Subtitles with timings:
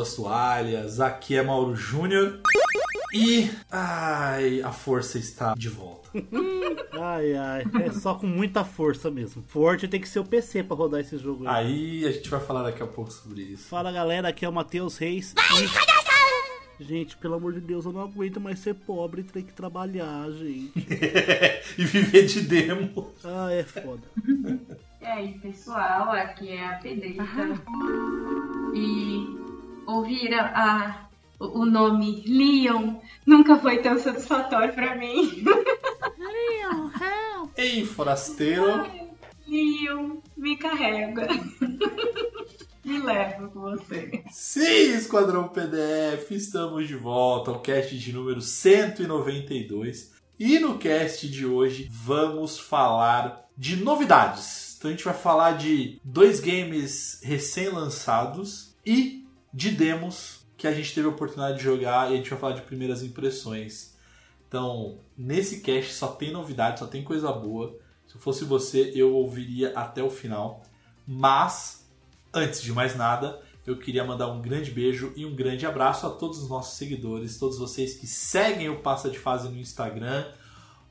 [0.00, 2.40] Suas toalhas, aqui é Mauro Júnior
[3.12, 3.50] e.
[3.70, 6.08] Ai, a força está de volta.
[6.98, 7.64] Ai, ai.
[7.84, 9.44] É só com muita força mesmo.
[9.48, 11.66] Forte tem que ser o PC pra rodar esse jogo aí.
[11.66, 13.68] Aí a gente vai falar daqui a pouco sobre isso.
[13.68, 15.34] Fala galera, aqui é o Matheus Reis.
[16.78, 16.82] E...
[16.82, 20.30] Gente, pelo amor de Deus, eu não aguento mais ser pobre e ter que trabalhar,
[20.30, 20.72] gente.
[21.76, 23.12] e viver de demo.
[23.22, 24.02] Ah, é foda.
[25.00, 27.22] E aí, pessoal, aqui é a Pedrita.
[28.74, 29.49] E
[29.94, 31.06] ouvir a, a-
[31.38, 32.96] o nome Leon
[33.26, 35.42] nunca foi tão satisfatório pra mim.
[37.56, 38.86] Ei, forasteiro.
[39.46, 41.26] Leon, me carrega.
[42.84, 44.22] me leva com você.
[44.30, 50.12] Sim, Esquadrão PDF, estamos de volta ao cast de número 192.
[50.38, 54.76] E no cast de hoje vamos falar de novidades.
[54.78, 59.19] Então a gente vai falar de dois games recém-lançados e
[59.52, 62.54] de demos que a gente teve a oportunidade de jogar e a gente vai falar
[62.54, 63.96] de primeiras impressões.
[64.46, 67.78] Então, nesse cast só tem novidade, só tem coisa boa.
[68.06, 70.62] Se fosse você, eu ouviria até o final.
[71.06, 71.88] Mas,
[72.34, 76.10] antes de mais nada, eu queria mandar um grande beijo e um grande abraço a
[76.10, 80.26] todos os nossos seguidores, todos vocês que seguem o Passa de Fase no Instagram,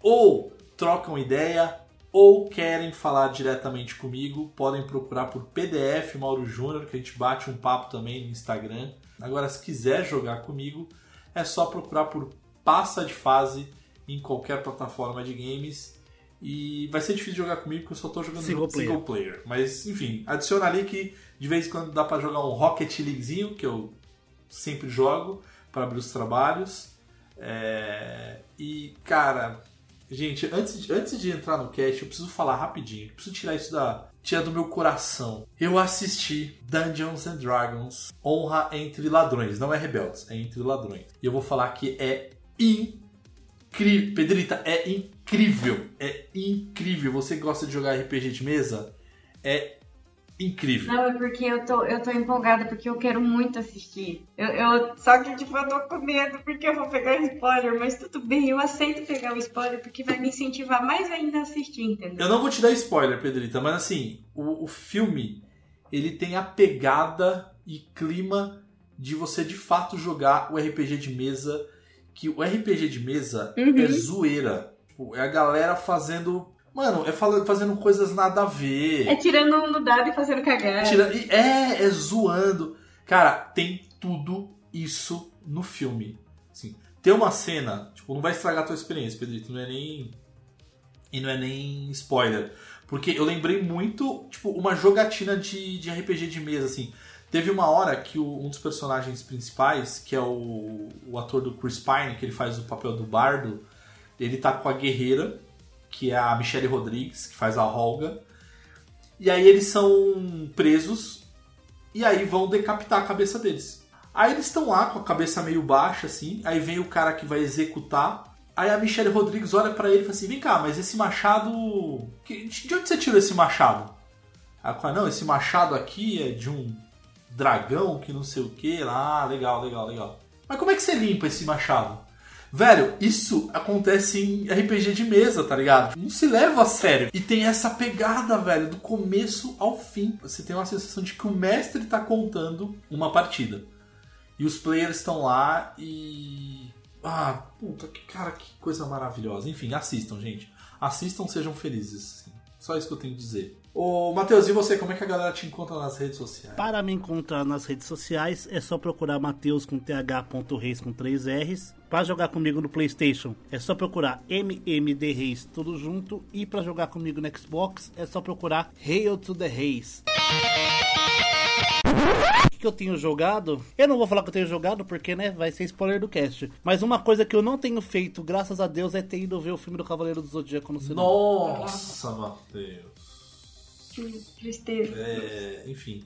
[0.02, 1.80] ou trocam ideia,
[2.12, 7.50] ou querem falar diretamente comigo, podem procurar por PDF Mauro Júnior, que a gente bate
[7.50, 8.92] um papo também no Instagram.
[9.22, 10.90] Agora, se quiser jogar comigo,
[11.36, 12.34] é só procurar por
[12.64, 13.68] Passa de Fase
[14.08, 16.00] em qualquer plataforma de games.
[16.42, 19.42] E vai ser difícil jogar comigo porque eu só tô jogando Single jogo single player.
[19.46, 23.56] Mas, enfim, adiciona ali que de vez em quando dá pra jogar um Rocket Leaguezinho,
[23.56, 23.94] que eu
[24.50, 26.98] sempre jogo para abrir os trabalhos.
[27.38, 29.62] É, E, cara,
[30.10, 33.12] gente, antes de, antes de entrar no cast, eu preciso falar rapidinho.
[33.14, 34.10] Preciso tirar isso da.
[34.22, 35.48] Tirar do meu coração.
[35.60, 39.58] Eu assisti Dungeons and Dragons Honra entre Ladrões.
[39.60, 41.06] Não é Rebeldes, é entre ladrões.
[41.24, 44.14] E eu vou falar que é incrível.
[44.14, 45.88] Pedrita, é incrível.
[45.98, 47.14] É incrível.
[47.14, 48.94] Você gosta de jogar RPG de mesa?
[49.42, 49.79] É
[50.40, 50.94] incrível.
[50.94, 54.26] Não, é porque eu tô, eu tô empolgada, porque eu quero muito assistir.
[54.38, 57.96] Eu, eu- só que, tipo, eu tô com medo porque eu vou pegar spoiler, mas
[57.98, 61.84] tudo bem, eu aceito pegar o spoiler porque vai me incentivar mais ainda a assistir,
[61.84, 62.26] entendeu?
[62.26, 65.44] Eu não vou te dar spoiler, Pedrita, mas assim, o, o filme
[65.92, 68.64] ele tem a pegada e clima
[68.98, 71.66] de você de fato jogar o RPG de mesa.
[72.14, 73.78] Que o RPG de mesa Uhum.
[73.78, 74.74] é zoeira.
[74.90, 76.54] Tipo, é a galera fazendo.
[76.74, 79.08] Mano, é fala- fazendo coisas nada a ver.
[79.08, 80.88] É tirando um no dado e fazendo cagada.
[80.88, 82.78] Tira- é, é zoando.
[83.06, 86.18] Cara, tem tudo isso no filme.
[86.52, 90.12] Assim, tem uma cena, tipo, não vai estragar a tua experiência, Pedrito, não é nem.
[91.12, 92.54] E não é nem spoiler.
[92.86, 96.94] Porque eu lembrei muito, tipo, uma jogatina de, de RPG de mesa, assim.
[97.32, 101.54] Teve uma hora que o- um dos personagens principais, que é o, o ator do
[101.54, 103.64] Chris Pine, que ele faz o papel do bardo,
[104.20, 105.40] ele tá com a guerreira,
[105.90, 108.20] que é a Michelle Rodrigues, que faz a Holga.
[109.20, 111.24] E aí eles são presos
[111.94, 113.84] e aí vão decapitar a cabeça deles.
[114.14, 116.42] Aí eles estão lá com a cabeça meio baixa, assim.
[116.44, 118.36] Aí vem o cara que vai executar.
[118.56, 121.50] Aí a Michelle Rodrigues olha pra ele e fala assim: Vem cá, mas esse machado.
[122.26, 123.94] De onde você tirou esse machado?
[124.64, 126.76] Aí fala: Não, esse machado aqui é de um
[127.32, 128.82] dragão que não sei o que.
[128.84, 130.20] Ah, legal, legal, legal.
[130.48, 132.00] Mas como é que você limpa esse machado?
[132.52, 135.96] Velho, isso acontece em RPG de mesa, tá ligado?
[135.98, 137.10] Não se leva a sério.
[137.14, 140.18] E tem essa pegada, velho, do começo ao fim.
[140.22, 143.64] Você tem uma sensação de que o mestre tá contando uma partida.
[144.38, 146.72] E os players estão lá e.
[147.04, 149.50] Ah, puta, que cara, que coisa maravilhosa.
[149.50, 150.52] Enfim, assistam, gente.
[150.82, 152.22] Assistam, sejam felizes.
[152.22, 152.32] assim.
[152.58, 153.59] Só isso que eu tenho que dizer.
[153.74, 154.78] Ô, Matheus, e você?
[154.78, 156.56] Como é que a galera te encontra nas redes sociais?
[156.56, 161.76] Para me encontrar nas redes sociais é só procurar Mateus com th.reis com 3 R's.
[161.90, 166.24] Para jogar comigo no PlayStation é só procurar MMD Reis tudo junto.
[166.34, 170.04] E para jogar comigo no Xbox é só procurar Hail to the Reis.
[172.46, 173.64] O que que eu tenho jogado?
[173.78, 176.52] Eu não vou falar que eu tenho jogado porque, né, vai ser spoiler do cast.
[176.64, 179.52] Mas uma coisa que eu não tenho feito, graças a Deus, é ter ido ver
[179.52, 181.04] o filme do Cavaleiro do Zodíaco no cinema.
[181.04, 183.09] Nossa, Matheus.
[183.94, 184.04] Que
[184.40, 184.94] tristeza.
[184.98, 186.04] É, enfim.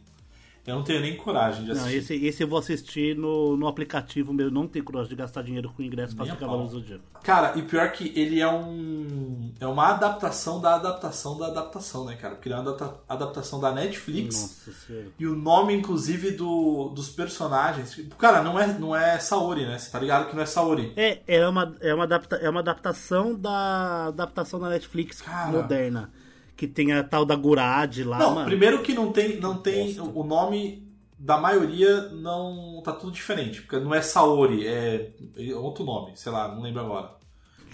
[0.66, 1.98] Eu não tenho nem coragem de Não, assistir.
[1.98, 4.52] esse, esse eu vou assistir no, no aplicativo mesmo.
[4.54, 6.80] Não tenho coragem de gastar dinheiro com ingresso pra Nem a assistir Cavaleiro pau.
[6.80, 7.04] do Zodíaco.
[7.22, 9.52] Cara, e pior que ele é um.
[9.60, 12.36] É uma adaptação da adaptação da adaptação, né, cara?
[12.36, 14.36] Porque ele é uma adapta- adaptação da Netflix.
[14.42, 15.08] Nossa senhora.
[15.20, 18.00] E o nome, inclusive, do, dos personagens.
[18.18, 19.78] Cara, não é, não é Saori, né?
[19.78, 20.94] Você tá ligado que não é Saori.
[20.96, 25.52] É, é uma, é uma, adapta, é uma adaptação da adaptação da Netflix Cara.
[25.52, 26.10] moderna.
[26.56, 28.48] Que tem a tal da Gurad lá, não, mano.
[28.48, 29.40] primeiro que não tem.
[29.40, 32.82] Não tem o nome da maioria não.
[32.84, 33.62] tá tudo diferente.
[33.62, 37.12] Porque não é Saori, é, é outro nome, sei lá, não lembro agora.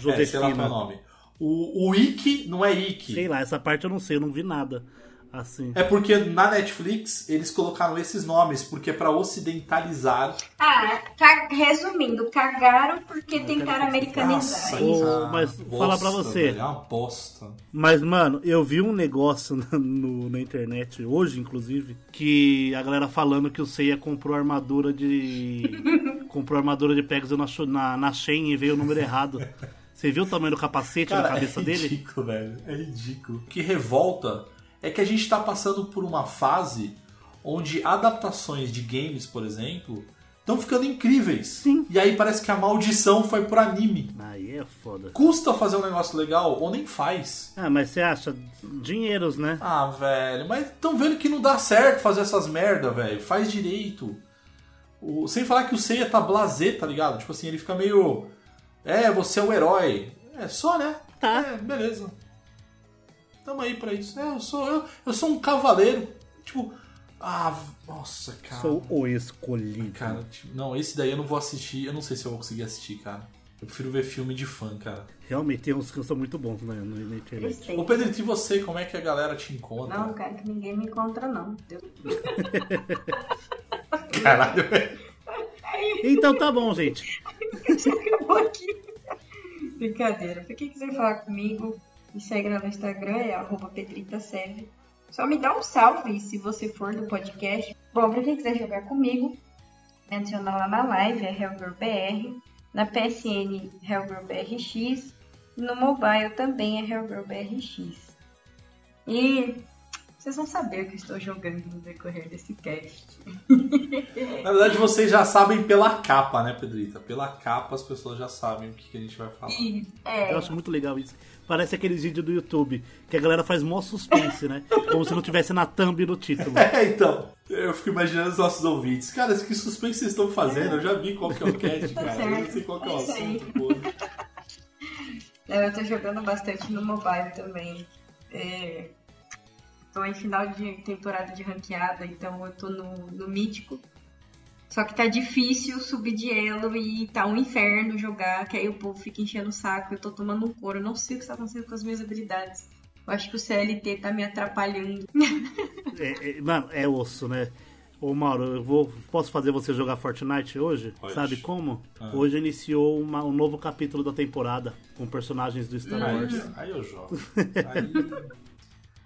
[0.08, 1.00] É, sei lá qual é o nome.
[1.40, 3.14] O, o Ikki não é Ikki.
[3.14, 4.86] Sei lá, essa parte eu não sei, eu não vi nada.
[5.32, 5.72] Assim.
[5.76, 10.36] É porque na Netflix eles colocaram esses nomes, porque é pra ocidentalizar.
[10.58, 14.82] Ah, ca- resumindo, cagaram porque tentaram americanizar.
[14.82, 16.44] Ô, cara, mas bosta, falar pra você.
[16.46, 17.48] velho, é uma bosta.
[17.72, 23.08] Mas, mano, eu vi um negócio na, no- na internet, hoje, inclusive, que a galera
[23.08, 25.70] falando que o Seiya comprou armadura de.
[26.28, 29.40] comprou armadura de Pegasus na, na, na Shen e veio o número errado.
[29.94, 31.88] Você viu o tamanho do capacete na cabeça é dele?
[31.88, 32.58] ridículo, velho.
[32.66, 33.40] É ridículo.
[33.40, 34.46] O que revolta
[34.82, 36.96] é que a gente tá passando por uma fase
[37.44, 40.04] onde adaptações de games, por exemplo,
[40.40, 41.48] estão ficando incríveis.
[41.48, 41.86] Sim.
[41.90, 44.12] E aí parece que a maldição foi pro anime.
[44.20, 45.10] Aí é foda.
[45.12, 47.54] Custa fazer um negócio legal ou nem faz.
[47.56, 48.36] Ah, mas você acha?
[48.82, 49.58] Dinheiros, né?
[49.62, 53.22] Ah, velho, mas estão vendo que não dá certo fazer essas merda, velho.
[53.22, 54.16] Faz direito.
[55.02, 57.20] O- sem falar que o Seiya tá blasé, tá ligado?
[57.20, 58.28] Tipo assim, ele fica meio.
[58.84, 60.12] É, você é o herói.
[60.38, 60.96] É só, né?
[61.22, 61.42] Tá.
[61.42, 62.10] É, beleza.
[63.50, 64.20] Tamo aí pra isso.
[64.20, 66.08] É, eu sou, eu, eu sou um cavaleiro.
[66.46, 66.72] Tipo,
[67.20, 68.62] ah, nossa, cara.
[68.62, 69.90] Sou o escolhido.
[69.90, 71.88] Cara, tipo, não, esse daí eu não vou assistir.
[71.88, 73.28] Eu não sei se eu vou conseguir assistir, cara.
[73.60, 75.04] Eu prefiro ver filme de fã, cara.
[75.28, 77.76] Realmente tem uns que são muito bons né, na, internet.
[77.76, 78.60] Ô, Pedrito, e você?
[78.60, 79.98] Como é que a galera te encontra?
[79.98, 81.58] Não, cara, que ninguém me encontra, não.
[84.22, 85.00] Caralho, velho.
[86.04, 87.24] Então tá bom, gente.
[87.66, 88.68] Acabou aqui.
[89.76, 90.44] Brincadeira.
[90.44, 91.82] Se quem quiser falar comigo,
[92.14, 93.72] me segue lá no Instagram, é arroba.
[95.10, 97.76] Só me dá um salve se você for do podcast.
[97.94, 99.38] Bom, pra quem quiser jogar comigo,
[100.10, 102.40] me adiciona lá na live, é HellgirlBR.
[102.74, 105.16] Na PSN, HellgirlBRX.
[105.58, 108.16] No mobile também é HellgirlBRX.
[109.08, 109.56] E
[110.20, 113.08] vocês vão saber o que eu estou jogando no decorrer desse cast.
[114.44, 117.00] Na verdade, vocês já sabem pela capa, né, Pedrita?
[117.00, 119.54] Pela capa as pessoas já sabem o que, que a gente vai falar.
[119.54, 121.16] E, é, Eu acho muito legal isso.
[121.50, 124.62] Parece aqueles vídeos do YouTube que a galera faz mó suspense, né?
[124.92, 126.54] Como se não tivesse na thumb no título.
[126.56, 129.10] É, então, eu fico imaginando os nossos ouvintes.
[129.10, 130.76] Cara, que suspense vocês estão fazendo?
[130.76, 132.22] Eu já vi qual que é o cast, Tá cara.
[132.24, 133.70] Eu não sei qual que é o É assunto, pô.
[135.48, 137.88] É, Eu tô jogando bastante no mobile também.
[138.32, 138.90] É,
[139.92, 143.80] tô em final de temporada de ranqueada, então eu tô no, no mítico.
[144.70, 148.76] Só que tá difícil subir de elo e tá um inferno jogar, que aí o
[148.76, 151.26] povo fica enchendo o saco, eu tô tomando um couro, eu não sei o que
[151.26, 152.70] tá acontecendo com as minhas habilidades.
[153.08, 155.06] Eu acho que o CLT tá me atrapalhando.
[156.00, 157.52] É, é, mano, é osso, né?
[158.00, 160.94] Ô Mauro, eu vou, posso fazer você jogar Fortnite hoje?
[161.02, 161.14] Pode.
[161.14, 161.82] Sabe como?
[162.00, 162.12] Ah.
[162.16, 166.34] Hoje iniciou uma- um novo capítulo da temporada com personagens do Star Wars.
[166.34, 167.20] Aí, aí eu jogo.
[167.66, 167.92] Aí,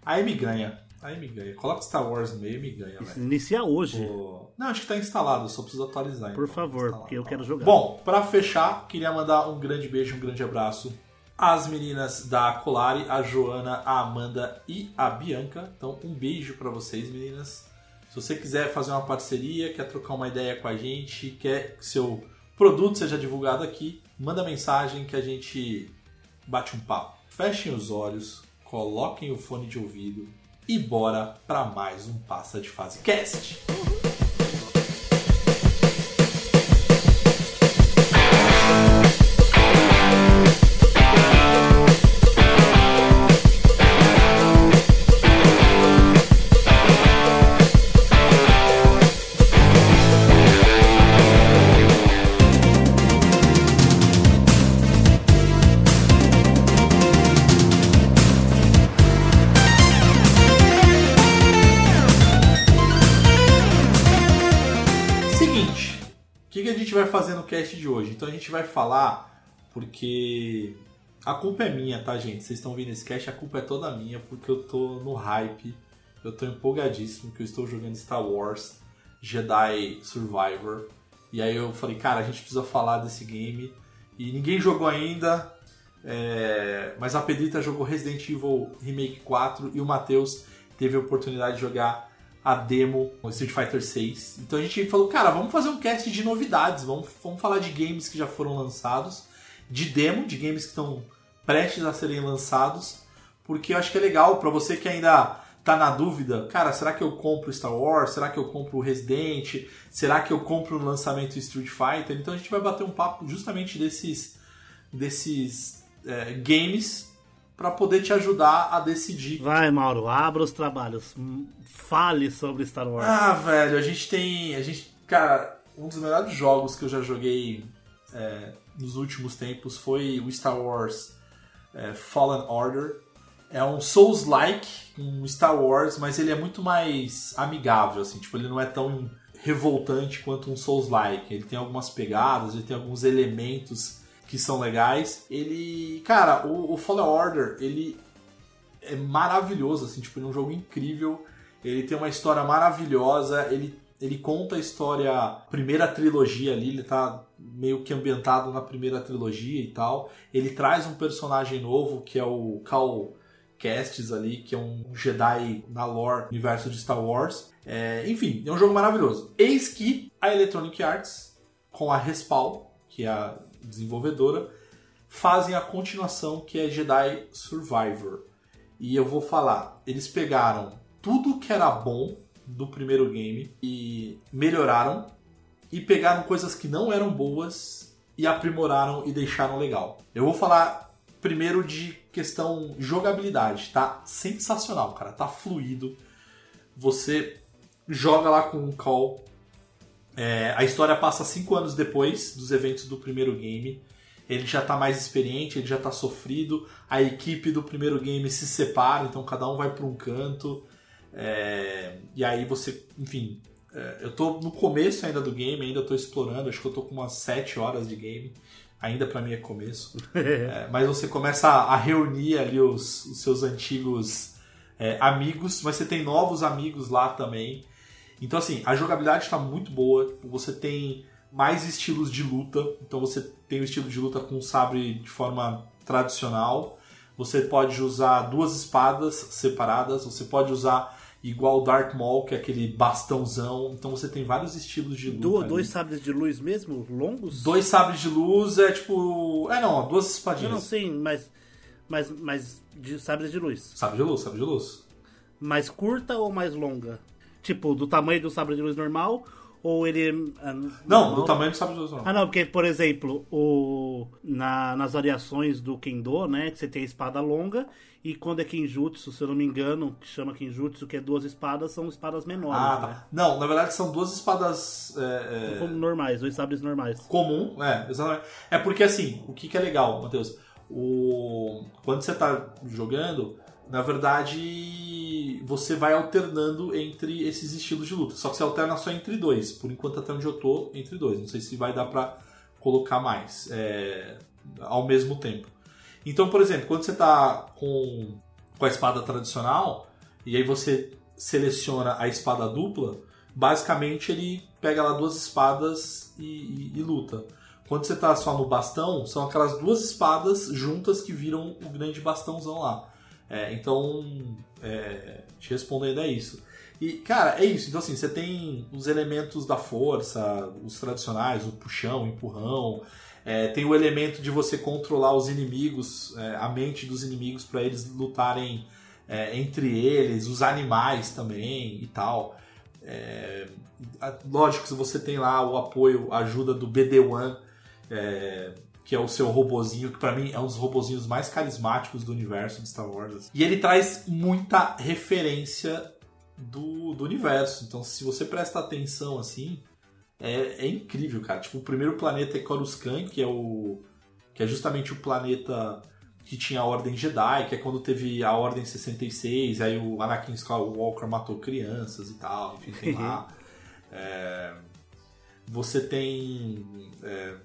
[0.06, 0.80] aí me ganha.
[1.04, 1.54] Aí me ganha.
[1.56, 3.22] Coloca Star Wars no meio e me ganha, velho.
[3.22, 4.06] Inicia hoje.
[4.06, 6.34] Pô, Não, acho que tá instalado, só preciso atualizar.
[6.34, 6.56] Por então.
[6.56, 7.66] favor, Instalado, porque eu tá quero jogar.
[7.66, 10.98] Bom, pra fechar, queria mandar um grande beijo, um grande abraço
[11.38, 15.74] às meninas da Colari, a Joana, a Amanda e a Bianca.
[15.76, 17.68] Então, um beijo pra vocês, meninas.
[18.10, 21.86] Se você quiser fazer uma parceria, quer trocar uma ideia com a gente, quer que
[21.86, 22.24] seu
[22.56, 25.92] produto seja divulgado aqui, manda mensagem que a gente
[26.48, 27.18] bate um papo.
[27.28, 30.30] Fechem os olhos, coloquem o fone de ouvido
[30.68, 33.56] e bora pra mais um Passa de Fase Cast.
[33.56, 34.03] Seguinte,
[68.24, 70.78] Então a gente vai falar porque
[71.26, 72.42] a culpa é minha, tá, gente?
[72.42, 75.76] Vocês estão vendo esse cast, a culpa é toda minha porque eu tô no hype,
[76.24, 78.80] eu tô empolgadíssimo que eu estou jogando Star Wars
[79.22, 80.88] Jedi Survivor.
[81.34, 83.74] E aí eu falei, cara, a gente precisa falar desse game.
[84.18, 85.54] E ninguém jogou ainda,
[86.06, 90.46] é, mas a Pedrita jogou Resident Evil Remake 4 e o Matheus
[90.78, 92.10] teve a oportunidade de jogar
[92.44, 94.40] a demo Street Fighter 6.
[94.40, 97.72] Então a gente falou, cara, vamos fazer um cast de novidades, vamos, vamos falar de
[97.72, 99.24] games que já foram lançados,
[99.70, 101.04] de demo, de games que estão
[101.46, 103.00] prestes a serem lançados,
[103.44, 106.92] porque eu acho que é legal para você que ainda tá na dúvida, cara, será
[106.92, 108.12] que eu compro Star Wars?
[108.12, 109.66] Será que eu compro Resident?
[109.90, 112.18] Será que eu compro no lançamento Street Fighter?
[112.18, 114.38] Então a gente vai bater um papo justamente desses
[114.92, 117.13] desses é, games
[117.56, 119.42] para poder te ajudar a decidir.
[119.42, 121.14] Vai, Mauro, abra os trabalhos.
[121.18, 123.06] Hum, Fale sobre Star Wars.
[123.08, 124.56] Ah, velho, a gente tem.
[124.56, 124.94] A gente.
[125.08, 127.66] Cara, um dos melhores jogos que eu já joguei
[128.14, 131.16] é, nos últimos tempos foi o Star Wars
[131.74, 133.02] é, Fallen Order.
[133.52, 134.68] É um Souls-like,
[134.98, 139.08] um Star Wars, mas ele é muito mais amigável, assim, tipo, ele não é tão
[139.44, 141.32] revoltante quanto um Souls-like.
[141.32, 144.02] Ele tem algumas pegadas, ele tem alguns elementos
[144.34, 145.28] que são legais.
[145.30, 147.96] Ele, cara, o, o Fallen Order, ele
[148.82, 151.24] é maravilhoso, assim, tipo, ele é um jogo incrível.
[151.64, 155.14] Ele tem uma história maravilhosa, ele, ele conta a história,
[155.52, 160.10] primeira trilogia ali, ele tá meio que ambientado na primeira trilogia e tal.
[160.34, 163.14] Ele traz um personagem novo, que é o Cal
[163.60, 167.54] Kestis ali, que é um Jedi na lore universo de Star Wars.
[167.64, 169.32] É, enfim, é um jogo maravilhoso.
[169.38, 174.50] Eis que a Electronic Arts, com a Respawn, que é a desenvolvedora,
[175.08, 178.24] fazem a continuação que é Jedi Survivor.
[178.80, 185.08] E eu vou falar, eles pegaram tudo que era bom do primeiro game e melhoraram
[185.72, 190.00] e pegaram coisas que não eram boas e aprimoraram e deixaram legal.
[190.14, 195.98] Eu vou falar primeiro de questão jogabilidade, tá sensacional, cara, tá fluido.
[196.76, 197.40] Você
[197.88, 199.24] joga lá com um call
[200.16, 203.82] é, a história passa cinco anos depois dos eventos do primeiro game.
[204.30, 206.68] Ele já está mais experiente, ele já está sofrido.
[206.90, 210.64] A equipe do primeiro game se separa, então cada um vai para um canto.
[211.14, 213.42] É, e aí você, enfim,
[213.74, 216.50] é, eu tô no começo ainda do game, ainda estou explorando.
[216.50, 218.34] Acho que eu tô com umas 7 horas de game.
[218.80, 219.98] Ainda para mim é começo.
[220.16, 224.36] É, mas você começa a, a reunir ali os, os seus antigos
[224.78, 227.64] é, amigos, mas você tem novos amigos lá também.
[228.24, 230.14] Então, assim, a jogabilidade está muito boa.
[230.24, 232.66] Você tem mais estilos de luta.
[232.82, 236.80] Então, você tem o estilo de luta com sabre de forma tradicional.
[237.18, 240.06] Você pode usar duas espadas separadas.
[240.06, 243.74] Você pode usar igual o Dark Maul, que é aquele bastãozão.
[243.78, 245.22] Então, você tem vários estilos de luta.
[245.22, 246.88] Do, dois sabres de luz mesmo?
[246.90, 247.44] Longos?
[247.44, 249.52] Dois sabres de luz é tipo.
[249.52, 250.50] É, não, duas espadinhas.
[250.50, 251.30] Eu não sei, mas.
[251.90, 253.74] Mas, mas de sabres de luz.
[253.76, 254.86] Sabre de luz, sabre de luz.
[255.42, 257.02] Mais curta ou mais longa?
[257.44, 259.24] Tipo, do tamanho do sabre de luz normal?
[259.62, 260.34] Ou ele.
[260.42, 261.16] ah, Não, normal?
[261.16, 262.02] do tamanho do sabre de luz não.
[262.04, 266.82] Ah, não, porque, por exemplo, o, na, nas variações do Kendo, né, que você tem
[266.82, 267.66] a espada longa,
[268.04, 271.24] e quando é Kenjutsu, se eu não me engano, que chama Kenjutsu, que é duas
[271.24, 272.88] espadas, são espadas menores, Ah, né?
[272.88, 273.08] tá.
[273.12, 274.94] Não, na verdade são duas espadas.
[274.98, 277.00] é, é, Como normais, dois sabres normais.
[277.08, 278.26] comum, é, exatamente.
[278.52, 280.38] É porque assim, o que, que é legal, Matheus?
[280.70, 281.64] O...
[281.86, 283.38] Quando você tá jogando,
[283.74, 288.16] na verdade, você vai alternando entre esses estilos de luta.
[288.16, 289.52] Só que você alterna só entre dois.
[289.52, 291.20] Por enquanto, até onde eu tô, entre dois.
[291.20, 292.18] Não sei se vai dar pra
[292.60, 294.20] colocar mais é,
[294.62, 295.48] ao mesmo tempo.
[296.06, 298.16] Então, por exemplo, quando você tá com,
[298.60, 299.90] com a espada tradicional,
[300.24, 302.98] e aí você seleciona a espada dupla,
[303.36, 307.26] basicamente ele pega lá duas espadas e, e- e luta.
[307.68, 312.00] Quando você tá só no bastão, são aquelas duas espadas juntas que viram o grande
[312.02, 312.93] bastãozão lá.
[313.34, 314.06] É, então,
[314.62, 316.44] é, te respondendo é isso.
[316.80, 317.70] E, cara, é isso.
[317.70, 322.84] Então, assim, você tem os elementos da força, os tradicionais, o puxão, o empurrão.
[323.26, 327.64] É, tem o elemento de você controlar os inimigos, é, a mente dos inimigos, para
[327.64, 328.68] eles lutarem
[329.08, 332.38] é, entre eles, os animais também e tal.
[332.84, 333.48] É,
[334.30, 337.36] lógico que você tem lá o apoio, a ajuda do BD-1,
[337.90, 338.52] é,
[338.94, 342.12] que é o seu robozinho, que pra mim é um dos robozinhos mais carismáticos do
[342.12, 343.32] universo de Star Wars.
[343.34, 345.92] E ele traz muita referência
[346.38, 347.66] do, do universo.
[347.66, 349.64] Então, se você presta atenção assim,
[350.20, 351.40] é, é incrível, cara.
[351.40, 353.82] Tipo, o primeiro planeta é Coruscant, que é o.
[354.32, 355.82] que é justamente o planeta
[356.24, 360.34] que tinha a Ordem Jedi, que é quando teve a Ordem 66, aí o Anakin
[360.34, 363.28] Skywalker matou crianças e tal, enfim, tem lá.
[363.96, 364.56] É,
[365.48, 366.66] Você tem.
[367.04, 367.36] é,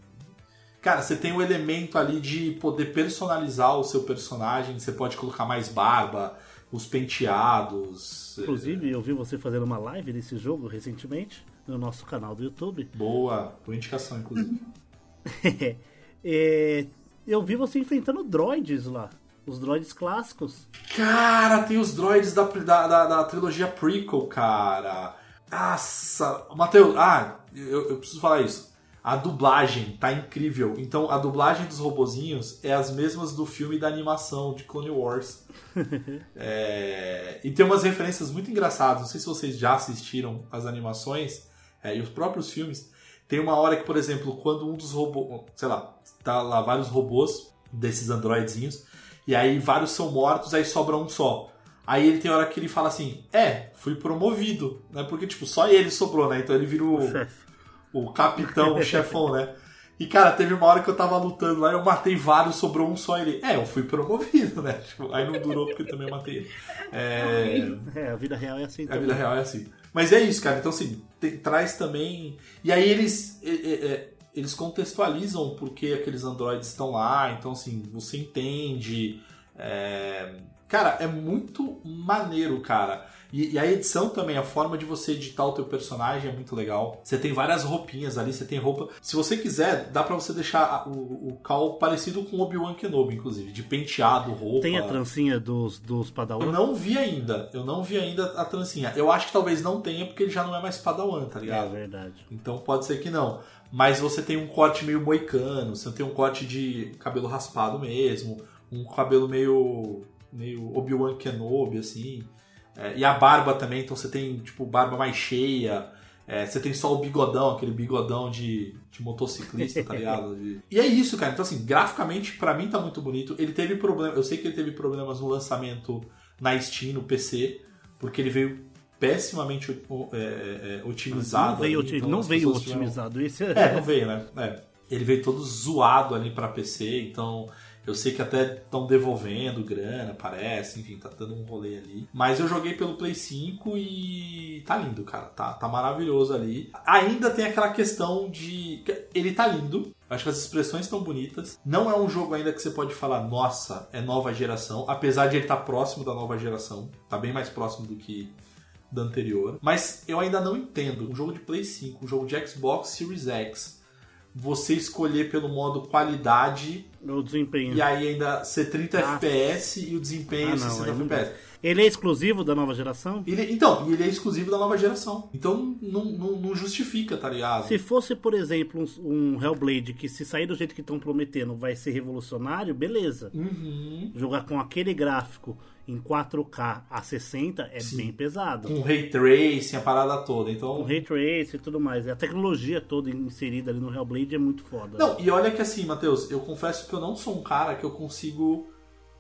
[0.81, 4.79] Cara, você tem o elemento ali de poder personalizar o seu personagem.
[4.79, 6.39] Você pode colocar mais barba,
[6.71, 8.39] os penteados.
[8.39, 12.89] Inclusive, eu vi você fazendo uma live desse jogo recentemente no nosso canal do YouTube.
[12.95, 14.61] Boa, boa indicação, inclusive.
[16.25, 16.87] É,
[17.27, 19.09] eu vi você enfrentando droids lá.
[19.47, 20.67] Os droids clássicos.
[20.97, 25.17] Cara, tem os droids da, da, da, da trilogia prequel, cara.
[25.51, 28.71] Nossa, Matheus, ah, eu, eu preciso falar isso.
[29.09, 30.75] A dublagem tá incrível.
[30.77, 35.47] Então, a dublagem dos robozinhos é as mesmas do filme da animação de Clone Wars.
[36.37, 39.01] É, e tem umas referências muito engraçadas.
[39.01, 41.49] Não sei se vocês já assistiram as animações
[41.83, 42.93] é, e os próprios filmes.
[43.27, 46.89] Tem uma hora que, por exemplo, quando um dos robôs, sei lá, tá lá vários
[46.89, 48.85] robôs desses androidzinhos,
[49.27, 51.51] e aí vários são mortos, aí sobra um só.
[51.87, 55.03] Aí ele tem hora que ele fala assim: É, fui promovido, né?
[55.05, 56.41] Porque, tipo, só ele sobrou, né?
[56.41, 56.99] Então ele vira o,
[57.93, 59.55] o capitão, o chefão, né?
[59.99, 62.97] E, cara, teve uma hora que eu tava lutando lá, eu matei vários, sobrou um
[62.97, 63.41] só ele.
[63.43, 64.75] É, eu fui promovido, né?
[64.87, 66.51] Tipo, aí não durou porque eu também matei ele.
[66.93, 69.01] É, É, a vida real é assim a também.
[69.01, 69.67] vida real é assim.
[69.93, 70.59] Mas é isso, cara.
[70.59, 72.37] Então, assim, tem- traz também.
[72.63, 73.41] E aí eles.
[73.43, 77.33] é, é, é, eles contextualizam porque aqueles androides estão lá.
[77.33, 79.21] Então, assim, você entende.
[79.57, 80.37] é,
[80.69, 83.07] Cara, é muito maneiro, cara.
[83.33, 86.57] E, e a edição também, a forma de você editar o teu personagem é muito
[86.57, 87.01] legal.
[87.05, 88.89] Você tem várias roupinhas ali, você tem roupa.
[89.03, 93.17] Se você quiser, dá pra você deixar o, o Cal parecido com o Obi-Wan Kenobi,
[93.17, 94.63] inclusive, de penteado, roupa.
[94.63, 96.51] Tem a trancinha dos, dos Eu Padawan?
[96.51, 97.51] não vi ainda.
[97.53, 98.93] Eu não vi ainda a trancinha.
[98.97, 101.43] Eu acho que talvez não tenha, porque ele já não é mais Padawan, tá É
[101.43, 101.71] ligado?
[101.71, 102.27] verdade.
[102.33, 103.41] Então pode ser que não.
[103.71, 108.39] Mas você tem um corte meio moicano, você tem um corte de cabelo raspado mesmo,
[108.73, 110.03] um cabelo meio,
[110.33, 112.23] meio Obi-Wan Kenobi, assim.
[112.79, 115.89] É, e a barba também, então você tem, tipo, barba mais cheia.
[116.27, 120.37] É, você tem só o bigodão, aquele bigodão de, de motociclista, tá ligado?
[120.37, 121.33] De- E é isso, cara.
[121.33, 123.35] Então, assim, graficamente, pra mim tá muito bonito.
[123.39, 126.03] Ele teve problema, eu sei que ele teve problemas no lançamento
[126.41, 127.63] na Steam, no PC,
[127.99, 128.61] porque ele veio
[129.01, 131.53] pessimamente o- é, é, otimizado.
[131.53, 133.21] Não veio, ali, então não veio pessoas tiveram- otimizado.
[133.23, 134.27] Esse É, não veio, né?
[134.37, 134.61] É.
[134.91, 137.47] Ele veio todo zoado ali pra PC, então
[137.91, 142.09] eu sei que até estão devolvendo grana, parece, enfim, tá dando um rolê ali.
[142.13, 145.27] Mas eu joguei pelo Play 5 e tá lindo, cara.
[145.27, 146.71] Tá, tá maravilhoso ali.
[146.87, 148.85] Ainda tem aquela questão de.
[149.15, 149.95] Ele tá lindo.
[150.11, 151.59] Acho que as expressões estão bonitas.
[151.65, 154.85] Não é um jogo ainda que você pode falar, nossa, é nova geração.
[154.89, 156.91] Apesar de ele estar próximo da nova geração.
[157.09, 158.33] Tá bem mais próximo do que
[158.91, 159.59] da anterior.
[159.61, 161.11] Mas eu ainda não entendo.
[161.11, 163.78] Um jogo de Play 5, um jogo de Xbox Series X.
[164.41, 167.75] Você escolher pelo modo qualidade O desempenho.
[167.75, 169.15] e aí ainda ser 30 Ah.
[169.17, 171.33] FPS e o desempenho Ah, não, 60 aí não FPS.
[171.61, 173.25] Ele é exclusivo da nova geração?
[173.27, 175.29] Ele, então, ele é exclusivo da nova geração.
[175.35, 177.67] Então não, não, não justifica, tá ligado?
[177.67, 181.57] Se fosse, por exemplo, um, um Hellblade que se sair do jeito que estão prometendo
[181.57, 183.33] vai ser revolucionário, beleza.
[183.35, 184.13] Uhum.
[184.15, 187.97] Jogar com aquele gráfico em 4K a 60 é Sim.
[187.97, 188.69] bem pesado.
[188.69, 190.51] Com ray tracing, a parada toda.
[190.51, 190.77] Então.
[190.77, 192.07] Com Ray Trace e tudo mais.
[192.07, 194.99] A tecnologia toda inserida ali no Hellblade é muito foda.
[194.99, 197.85] Não, e olha que assim, Matheus, eu confesso que eu não sou um cara que
[197.85, 198.69] eu consigo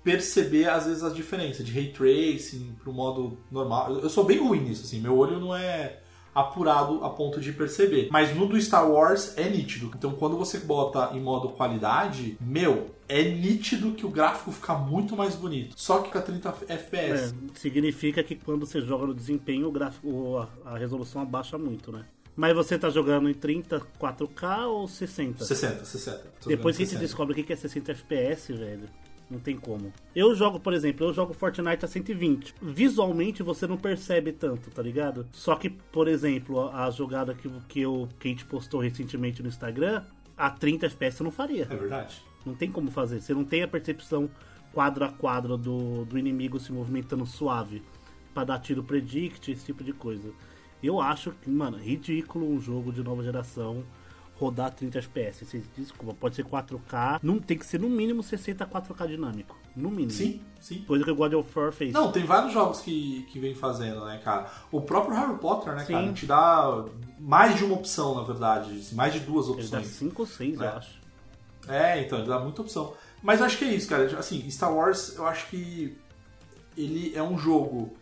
[0.04, 3.98] perceber às vezes a diferença de ray tracing pro modo normal.
[3.98, 6.00] Eu sou bem ruim nisso, assim, meu olho não é
[6.40, 8.08] apurado a ponto de perceber.
[8.10, 9.90] Mas no do Star Wars é nítido.
[9.96, 15.16] Então quando você bota em modo qualidade, meu, é nítido que o gráfico fica muito
[15.16, 15.74] mais bonito.
[15.76, 17.34] Só que com a 30 FPS.
[17.34, 21.90] É, significa que quando você joga no desempenho, o gráfico, a, a resolução abaixa muito,
[21.90, 22.04] né?
[22.36, 25.44] Mas você tá jogando em 30, 4K ou 60?
[25.44, 26.18] 60, 60.
[26.40, 27.00] Tô Depois que a jogando gente 60.
[27.00, 28.88] descobre o que é 60 FPS, velho,
[29.30, 29.92] não tem como.
[30.14, 32.54] Eu jogo, por exemplo, eu jogo Fortnite a 120.
[32.62, 35.26] Visualmente você não percebe tanto, tá ligado?
[35.32, 40.02] Só que, por exemplo, a, a jogada que, que, a gente postou recentemente no Instagram,
[40.36, 41.64] a 30 FPS eu não faria.
[41.70, 42.22] É verdade.
[42.44, 43.20] Não tem como fazer.
[43.20, 44.30] Você não tem a percepção
[44.72, 47.82] quadro a quadro do, do inimigo se movimentando suave
[48.32, 50.30] pra dar tiro predict, esse tipo de coisa.
[50.82, 53.84] Eu acho que, mano, ridículo um jogo de nova geração
[54.38, 55.44] rodar 30 FPS.
[55.44, 57.18] Você- Desculpa, pode ser 4K.
[57.22, 59.56] Não tem que ser no mínimo 60 4K dinâmico.
[59.74, 60.10] No mínimo.
[60.10, 60.82] Sim, sim.
[60.86, 61.92] Coisa que o God of War fez.
[61.92, 64.50] Não, tem vários jogos que, que vem fazendo, né, cara?
[64.72, 65.92] O próprio Harry Potter, né, Sim.
[65.92, 66.12] cara?
[66.12, 66.84] Te dá
[67.18, 68.70] mais de uma opção, na verdade.
[68.78, 69.86] assim, Mais de duas Ele dá opções.
[69.96, 70.64] 5 ou 6, É.
[70.64, 70.98] eu acho.
[71.68, 72.94] É, então, ele dá muita opção.
[73.22, 74.04] Mas acho que é isso, cara.
[74.18, 75.96] Assim, Star Wars, eu acho que
[76.76, 77.96] ele é um jogo.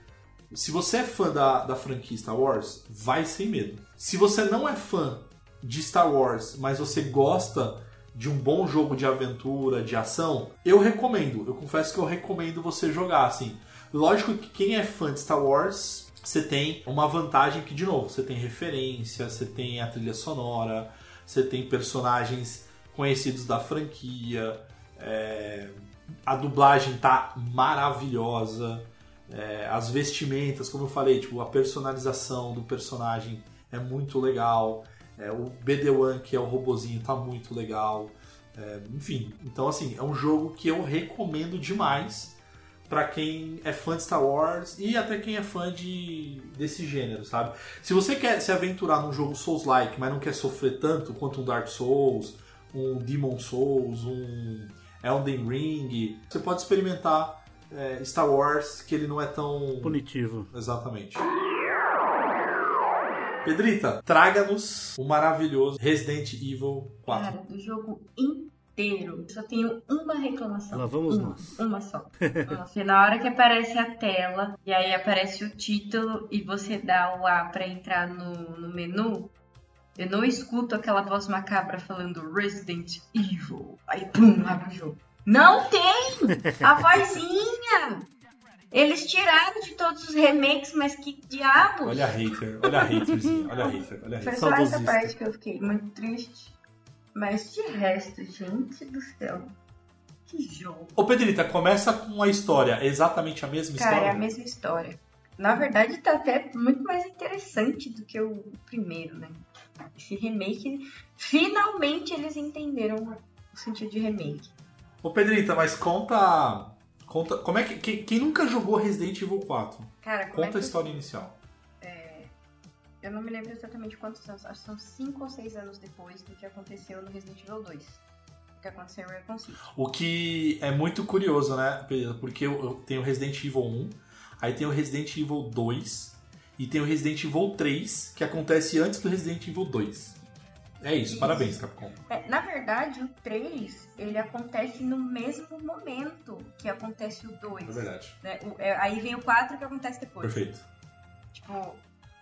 [0.54, 3.82] Se você é fã da, da franquia Star Wars, vai sem medo.
[3.96, 5.18] Se você não é fã
[5.62, 7.82] de Star Wars, mas você gosta
[8.14, 11.44] de um bom jogo de aventura, de ação, eu recomendo.
[11.46, 13.56] Eu confesso que eu recomendo você jogar, assim.
[13.92, 18.08] Lógico que quem é fã de Star Wars você tem uma vantagem que, de novo,
[18.08, 20.90] você tem referência, você tem a trilha sonora,
[21.24, 24.60] você tem personagens conhecidos da franquia,
[24.98, 25.68] é,
[26.24, 28.82] a dublagem tá maravilhosa,
[29.30, 33.40] é, as vestimentas, como eu falei, tipo, a personalização do personagem
[33.70, 34.82] é muito legal,
[35.18, 38.10] é, o BD-1, que é o robozinho, tá muito legal.
[38.56, 42.36] É, enfim, então assim, é um jogo que eu recomendo demais
[42.88, 47.24] para quem é fã de Star Wars e até quem é fã de desse gênero,
[47.24, 47.56] sabe?
[47.82, 51.44] Se você quer se aventurar num jogo Souls-like, mas não quer sofrer tanto quanto um
[51.44, 52.34] Dark Souls,
[52.74, 54.66] um Demon Souls, um
[55.02, 60.46] Elden Ring, você pode experimentar é, Star Wars, que ele não é tão Punitivo.
[60.54, 61.16] Exatamente.
[63.46, 67.24] Pedrita, traga-nos o maravilhoso Resident Evil 4.
[67.24, 70.78] Cara, do jogo inteiro, só tenho uma reclamação.
[70.78, 71.58] Lá vamos uma, nós.
[71.60, 72.06] Uma só.
[72.74, 77.16] E na hora que aparece a tela, e aí aparece o título, e você dá
[77.20, 79.30] o A pra entrar no, no menu,
[79.96, 83.78] eu não escuto aquela voz macabra falando Resident Evil.
[83.86, 84.98] Aí, pum, abre o jogo.
[85.24, 85.80] Não tem
[86.62, 88.00] a vozinha!
[88.72, 91.86] Eles tiraram de todos os remakes, mas que diabos!
[91.86, 94.38] Olha a hater, olha a haterzinha, olha a hater, olha a Foi hater.
[94.40, 96.52] só essa parte que eu fiquei muito triste.
[97.14, 99.40] Mas de resto, gente do céu.
[100.26, 100.86] Que jogo.
[100.96, 104.12] Ô Pedrita, começa com a história, é exatamente a mesma Cara, é história?
[104.12, 105.00] a mesma história.
[105.38, 109.28] Na verdade, tá até muito mais interessante do que o primeiro, né?
[109.96, 112.96] Esse remake, finalmente eles entenderam
[113.54, 114.50] o sentido de remake.
[115.02, 116.66] Ô Pedrita, mas conta.
[117.06, 117.38] Conta.
[117.38, 117.76] Como é que.
[117.76, 119.84] Quem, quem nunca jogou Resident Evil 4?
[120.02, 121.36] Cara, Conta é a que história inicial.
[123.06, 126.22] Eu não me lembro exatamente quantos anos, acho que são 5 ou 6 anos depois
[126.22, 127.80] do que aconteceu no Resident Evil 2.
[127.84, 129.56] O que aconteceu em Recon City.
[129.76, 131.86] O que é muito curioso, né?
[132.18, 133.90] Porque eu, eu tenho Resident Evil 1,
[134.42, 136.16] aí tem o Resident Evil 2
[136.58, 140.15] e tem o Resident Evil 3, que acontece antes do Resident Evil 2.
[140.82, 141.20] É isso, Isso.
[141.20, 141.90] parabéns, Capcom.
[142.10, 147.68] É, na verdade, o 3, ele acontece no mesmo momento que acontece o 2.
[147.68, 148.14] É verdade.
[148.22, 148.38] né?
[148.44, 150.32] O- é, aí vem o 4 que acontece depois.
[150.32, 150.60] Perfeito.
[151.32, 151.74] Tipo,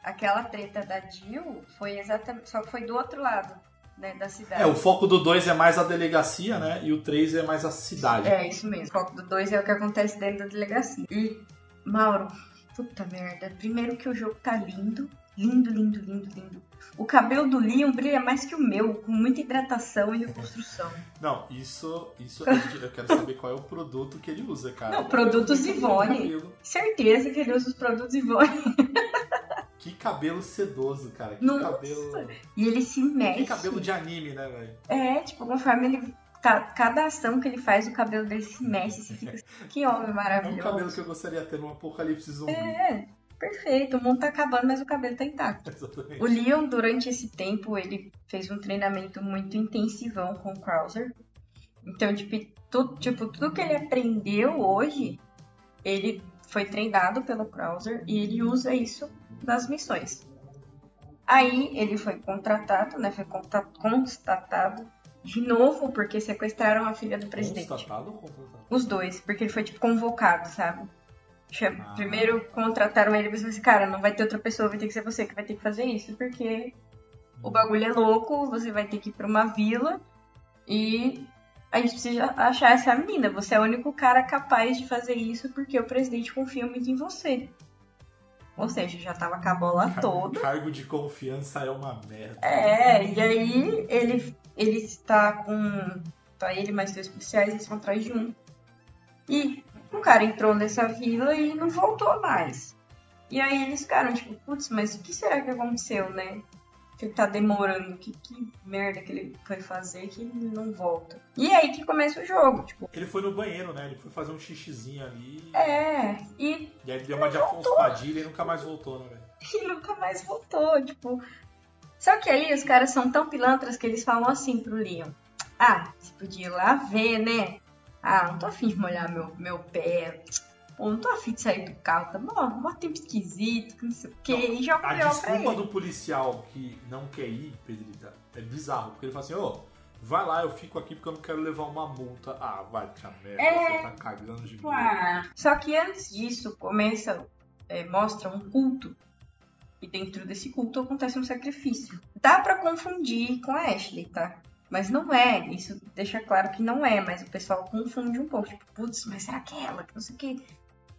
[0.02, 2.48] aquela treta da Jill foi exatamente.
[2.48, 3.54] Só que foi do outro lado,
[3.98, 4.14] né?
[4.14, 4.62] Da cidade.
[4.62, 6.80] É, o foco do 2 é mais a delegacia, né?
[6.82, 8.28] E o 3 é mais a cidade.
[8.28, 8.86] É, isso mesmo.
[8.88, 11.04] O foco do 2 é o que acontece dentro da delegacia.
[11.10, 11.38] E,
[11.84, 12.28] Mauro,
[12.76, 13.50] puta merda.
[13.58, 15.08] Primeiro que o jogo tá lindo.
[15.36, 16.62] Lindo, lindo, lindo, lindo.
[16.96, 20.88] O cabelo do Leon brilha mais que o meu, com muita hidratação e reconstrução.
[21.20, 24.94] Não, isso, isso eu quero saber qual é o produto que ele usa, cara.
[24.96, 26.40] Não, produtos Ivone.
[26.62, 28.48] Certeza que ele usa os produtos Ivone.
[29.84, 31.36] Que cabelo sedoso, cara.
[31.36, 31.60] Que Nossa.
[31.72, 32.26] cabelo.
[32.56, 33.40] E ele se mexe.
[33.40, 34.74] Que cabelo de anime, né, velho?
[34.88, 36.14] É, tipo, conforme ele.
[36.40, 39.02] Tá, cada ação que ele faz, o cabelo dele se mexe.
[39.02, 40.62] Você fica assim, que homem É um maravilhoso.
[40.62, 42.52] cabelo que eu gostaria de ter num apocalipse zumbi.
[42.52, 43.06] É,
[43.50, 43.96] perfeito.
[43.96, 45.70] O mundo tá acabando, mas o cabelo tá intacto.
[45.70, 46.22] Exatamente.
[46.22, 51.14] O Leon, durante esse tempo, ele fez um treinamento muito intensivão com o Krauser.
[51.86, 52.36] Então, tipo,
[52.70, 55.18] tudo, tipo, tudo que ele aprendeu hoje,
[55.84, 59.10] ele foi treinado pelo Krauser e ele usa isso
[59.42, 60.26] nas missões.
[61.26, 63.10] Aí ele foi contratado, né?
[63.10, 63.26] Foi
[63.78, 64.86] constatado
[65.22, 67.66] de novo porque sequestraram a filha do presidente.
[67.66, 68.64] Constatado ou contratado?
[68.68, 70.88] Os dois, porque ele foi tipo convocado, sabe?
[71.62, 71.94] Ah.
[71.94, 74.92] Primeiro contrataram ele e pensaram assim, cara, não vai ter outra pessoa, vai ter que
[74.92, 76.72] ser você que vai ter que fazer isso, porque
[77.42, 80.00] o bagulho é louco, você vai ter que ir pra uma vila
[80.66, 81.26] e
[81.70, 83.30] a gente precisa achar essa menina.
[83.30, 86.96] Você é o único cara capaz de fazer isso porque o presidente confia muito em
[86.96, 87.48] você.
[88.56, 90.40] Ou seja, já tava com a bola toda.
[90.40, 92.38] Cargo de confiança é uma merda.
[92.46, 96.00] É, e aí ele, ele está com.
[96.38, 98.32] Tá ele mais dois policiais, eles vão atrás de um.
[99.28, 99.63] E
[99.98, 102.76] o cara entrou nessa vila e não voltou mais.
[103.30, 106.42] E aí eles ficaram tipo, putz, mas o que será que aconteceu, né?
[106.96, 111.20] Que ele tá demorando, que, que merda que ele foi fazer que ele não volta.
[111.36, 113.86] E aí que começa o jogo, tipo, Ele foi no banheiro, né?
[113.86, 115.50] Ele foi fazer um xixizinho ali.
[115.52, 119.06] é, e E aí ele deu uma de Afonso Padilha e nunca mais voltou, né,
[119.08, 119.22] velho?
[119.64, 121.20] e nunca mais voltou, tipo.
[121.98, 125.10] Só que aí os caras são tão pilantras que eles falam assim pro Leon.
[125.58, 127.58] Ah, você podia ir lá ver, né?
[128.06, 130.22] Ah, não tô afim de molhar meu, meu pé.
[130.76, 132.50] Pô, não tô afim de sair do carro, tá bom?
[132.60, 134.34] Mó tempo esquisito, que não sei o quê.
[134.58, 138.90] E joga A o desculpa do policial que não quer ir, Pedrita, é bizarro.
[138.90, 139.60] Porque ele fala assim, ô,
[140.02, 142.36] vai lá, eu fico aqui porque eu não quero levar uma multa.
[142.40, 143.76] Ah, vai te merda, É.
[143.78, 144.68] você tá cagando de medo.
[144.70, 147.24] Ah, Só que antes disso, começa,
[147.68, 148.94] é, mostra um culto.
[149.80, 152.00] E dentro desse culto acontece um sacrifício.
[152.20, 154.36] Dá pra confundir com a Ashley, tá?
[154.74, 155.46] Mas não é.
[155.50, 158.48] Isso deixa claro que não é, mas o pessoal confunde um pouco.
[158.48, 159.84] Tipo, putz, mas será que é ela?
[159.84, 160.44] Que não sei o que.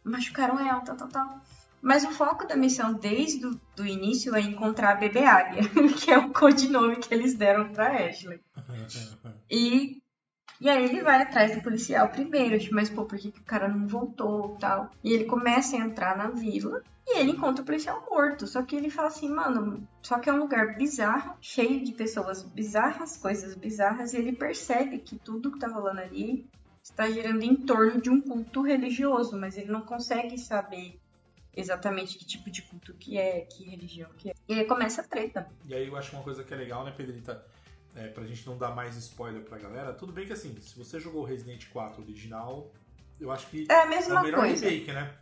[0.01, 1.41] Machucaram ela, tal, tal, tal.
[1.81, 5.63] Mas o foco da missão desde o do início é encontrar a bebê águia,
[5.99, 8.39] que é o codinome que eles deram pra Ashley.
[9.51, 10.01] E,
[10.61, 13.43] e aí ele vai atrás do policial primeiro, tipo, mas pô, por que, que o
[13.43, 14.89] cara não voltou tal?
[15.03, 16.81] E ele começa a entrar na vila
[17.15, 18.45] e ele encontra o policial morto.
[18.47, 22.43] Só que ele fala assim, mano, só que é um lugar bizarro, cheio de pessoas
[22.43, 26.47] bizarras, coisas bizarras, e ele percebe que tudo que tá rolando ali
[26.84, 30.99] está girando em torno de um culto religioso, mas ele não consegue saber
[31.56, 34.34] exatamente que tipo de culto que é, que religião que é.
[34.47, 35.47] E aí começa a treta.
[35.65, 37.43] E aí eu acho uma coisa que é legal, né, Pedrita?
[37.95, 40.99] É, pra gente não dar mais spoiler pra galera, tudo bem que assim, se você
[40.99, 42.69] jogou o Resident 4 original,
[43.21, 44.65] eu acho que É a é mesma o melhor coisa.
[44.67, 45.15] remake, né?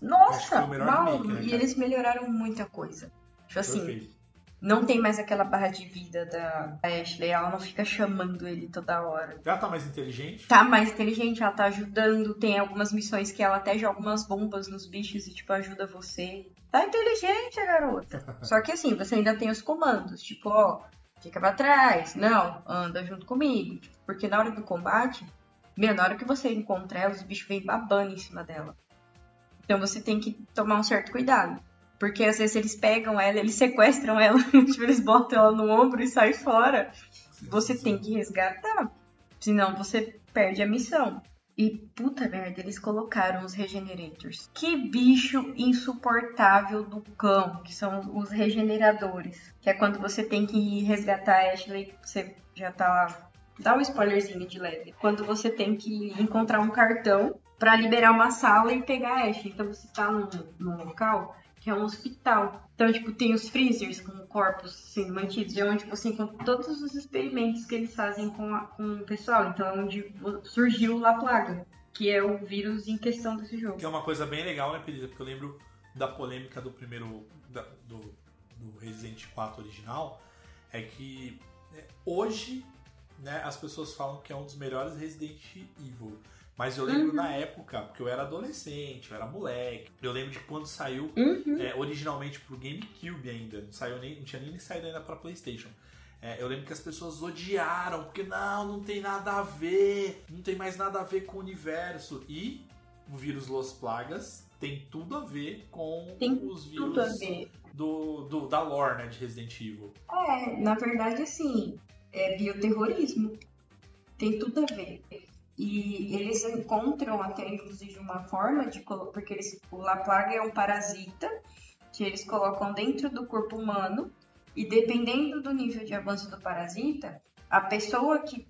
[0.00, 1.22] Nossa, mal.
[1.24, 3.10] né, e eles melhoraram muita coisa.
[3.46, 4.16] Tipo assim, Perfeito.
[4.60, 9.02] não tem mais aquela barra de vida da Ashley, ela não fica chamando ele toda
[9.02, 9.40] hora.
[9.44, 10.46] Já tá mais inteligente?
[10.46, 14.68] Tá mais inteligente, ela tá ajudando, tem algumas missões que ela até joga umas bombas
[14.68, 16.46] nos bichos e, tipo, ajuda você.
[16.70, 18.38] Tá inteligente a garota.
[18.44, 20.82] Só que assim, você ainda tem os comandos, tipo, ó,
[21.20, 23.80] fica pra trás, não, anda junto comigo.
[24.04, 25.24] Porque na hora do combate,
[25.76, 28.76] meu, na hora que você encontra ela, os bichos vêm babando em cima dela.
[29.68, 31.62] Então você tem que tomar um certo cuidado.
[31.98, 36.02] Porque às vezes eles pegam ela, eles sequestram ela, tipo, eles botam ela no ombro
[36.02, 36.90] e saem fora.
[37.42, 38.90] Você tem que resgatar.
[39.38, 41.20] Senão você perde a missão.
[41.54, 44.48] E puta merda, eles colocaram os Regenerators.
[44.54, 49.52] Que bicho insuportável do cão, que são os regeneradores.
[49.60, 53.30] Que é quando você tem que resgatar a Ashley, você já tá lá.
[53.58, 54.94] Dá um spoilerzinho de leve.
[55.00, 59.52] Quando você tem que encontrar um cartão pra liberar uma sala e pegar a Ashley.
[59.52, 62.68] Então você tá num, num local que é um hospital.
[62.76, 66.94] Então, tipo, tem os freezers com corpos sendo mantidos, é onde você encontra todos os
[66.94, 69.48] experimentos que eles fazem com, a- com o pessoal.
[69.48, 73.76] Então, é onde surgiu La Plaga, que é o vírus em questão desse jogo.
[73.76, 75.08] Que é uma coisa bem legal, né, Pedrita?
[75.08, 75.58] Porque eu lembro
[75.96, 77.26] da polêmica do primeiro.
[77.50, 78.14] da- do,
[78.56, 80.20] do Resident 4 original.
[80.72, 81.40] É que
[81.74, 82.64] é, hoje
[83.20, 85.40] né, as pessoas falam que é um dos melhores Resident
[85.78, 86.18] Evil.
[86.56, 89.92] Mas eu lembro na época, porque eu era adolescente, eu era moleque.
[90.02, 91.56] Eu lembro de quando saiu Uhum.
[91.60, 93.60] é, originalmente pro GameCube ainda.
[93.60, 95.68] Não, saiu nem, não tinha nem saído ainda pra Playstation.
[96.20, 100.42] É, eu lembro que as pessoas odiaram, porque não, não tem nada a ver, não
[100.42, 102.24] tem mais nada a ver com o universo.
[102.28, 102.66] E
[103.08, 107.08] o vírus Los Plagas tem tudo a ver com Tem os vírus.
[107.72, 109.94] Do, do- da lore né, de Resident Evil.
[110.10, 111.78] É, na verdade, assim,
[112.18, 113.38] é bioterrorismo.
[114.16, 115.02] Tem tudo a ver.
[115.56, 119.12] E eles encontram até, inclusive, uma forma de colocar.
[119.12, 121.28] Porque eles, o La Plaga é um parasita
[121.92, 124.10] que eles colocam dentro do corpo humano.
[124.56, 128.46] E dependendo do nível de avanço do parasita, a pessoa que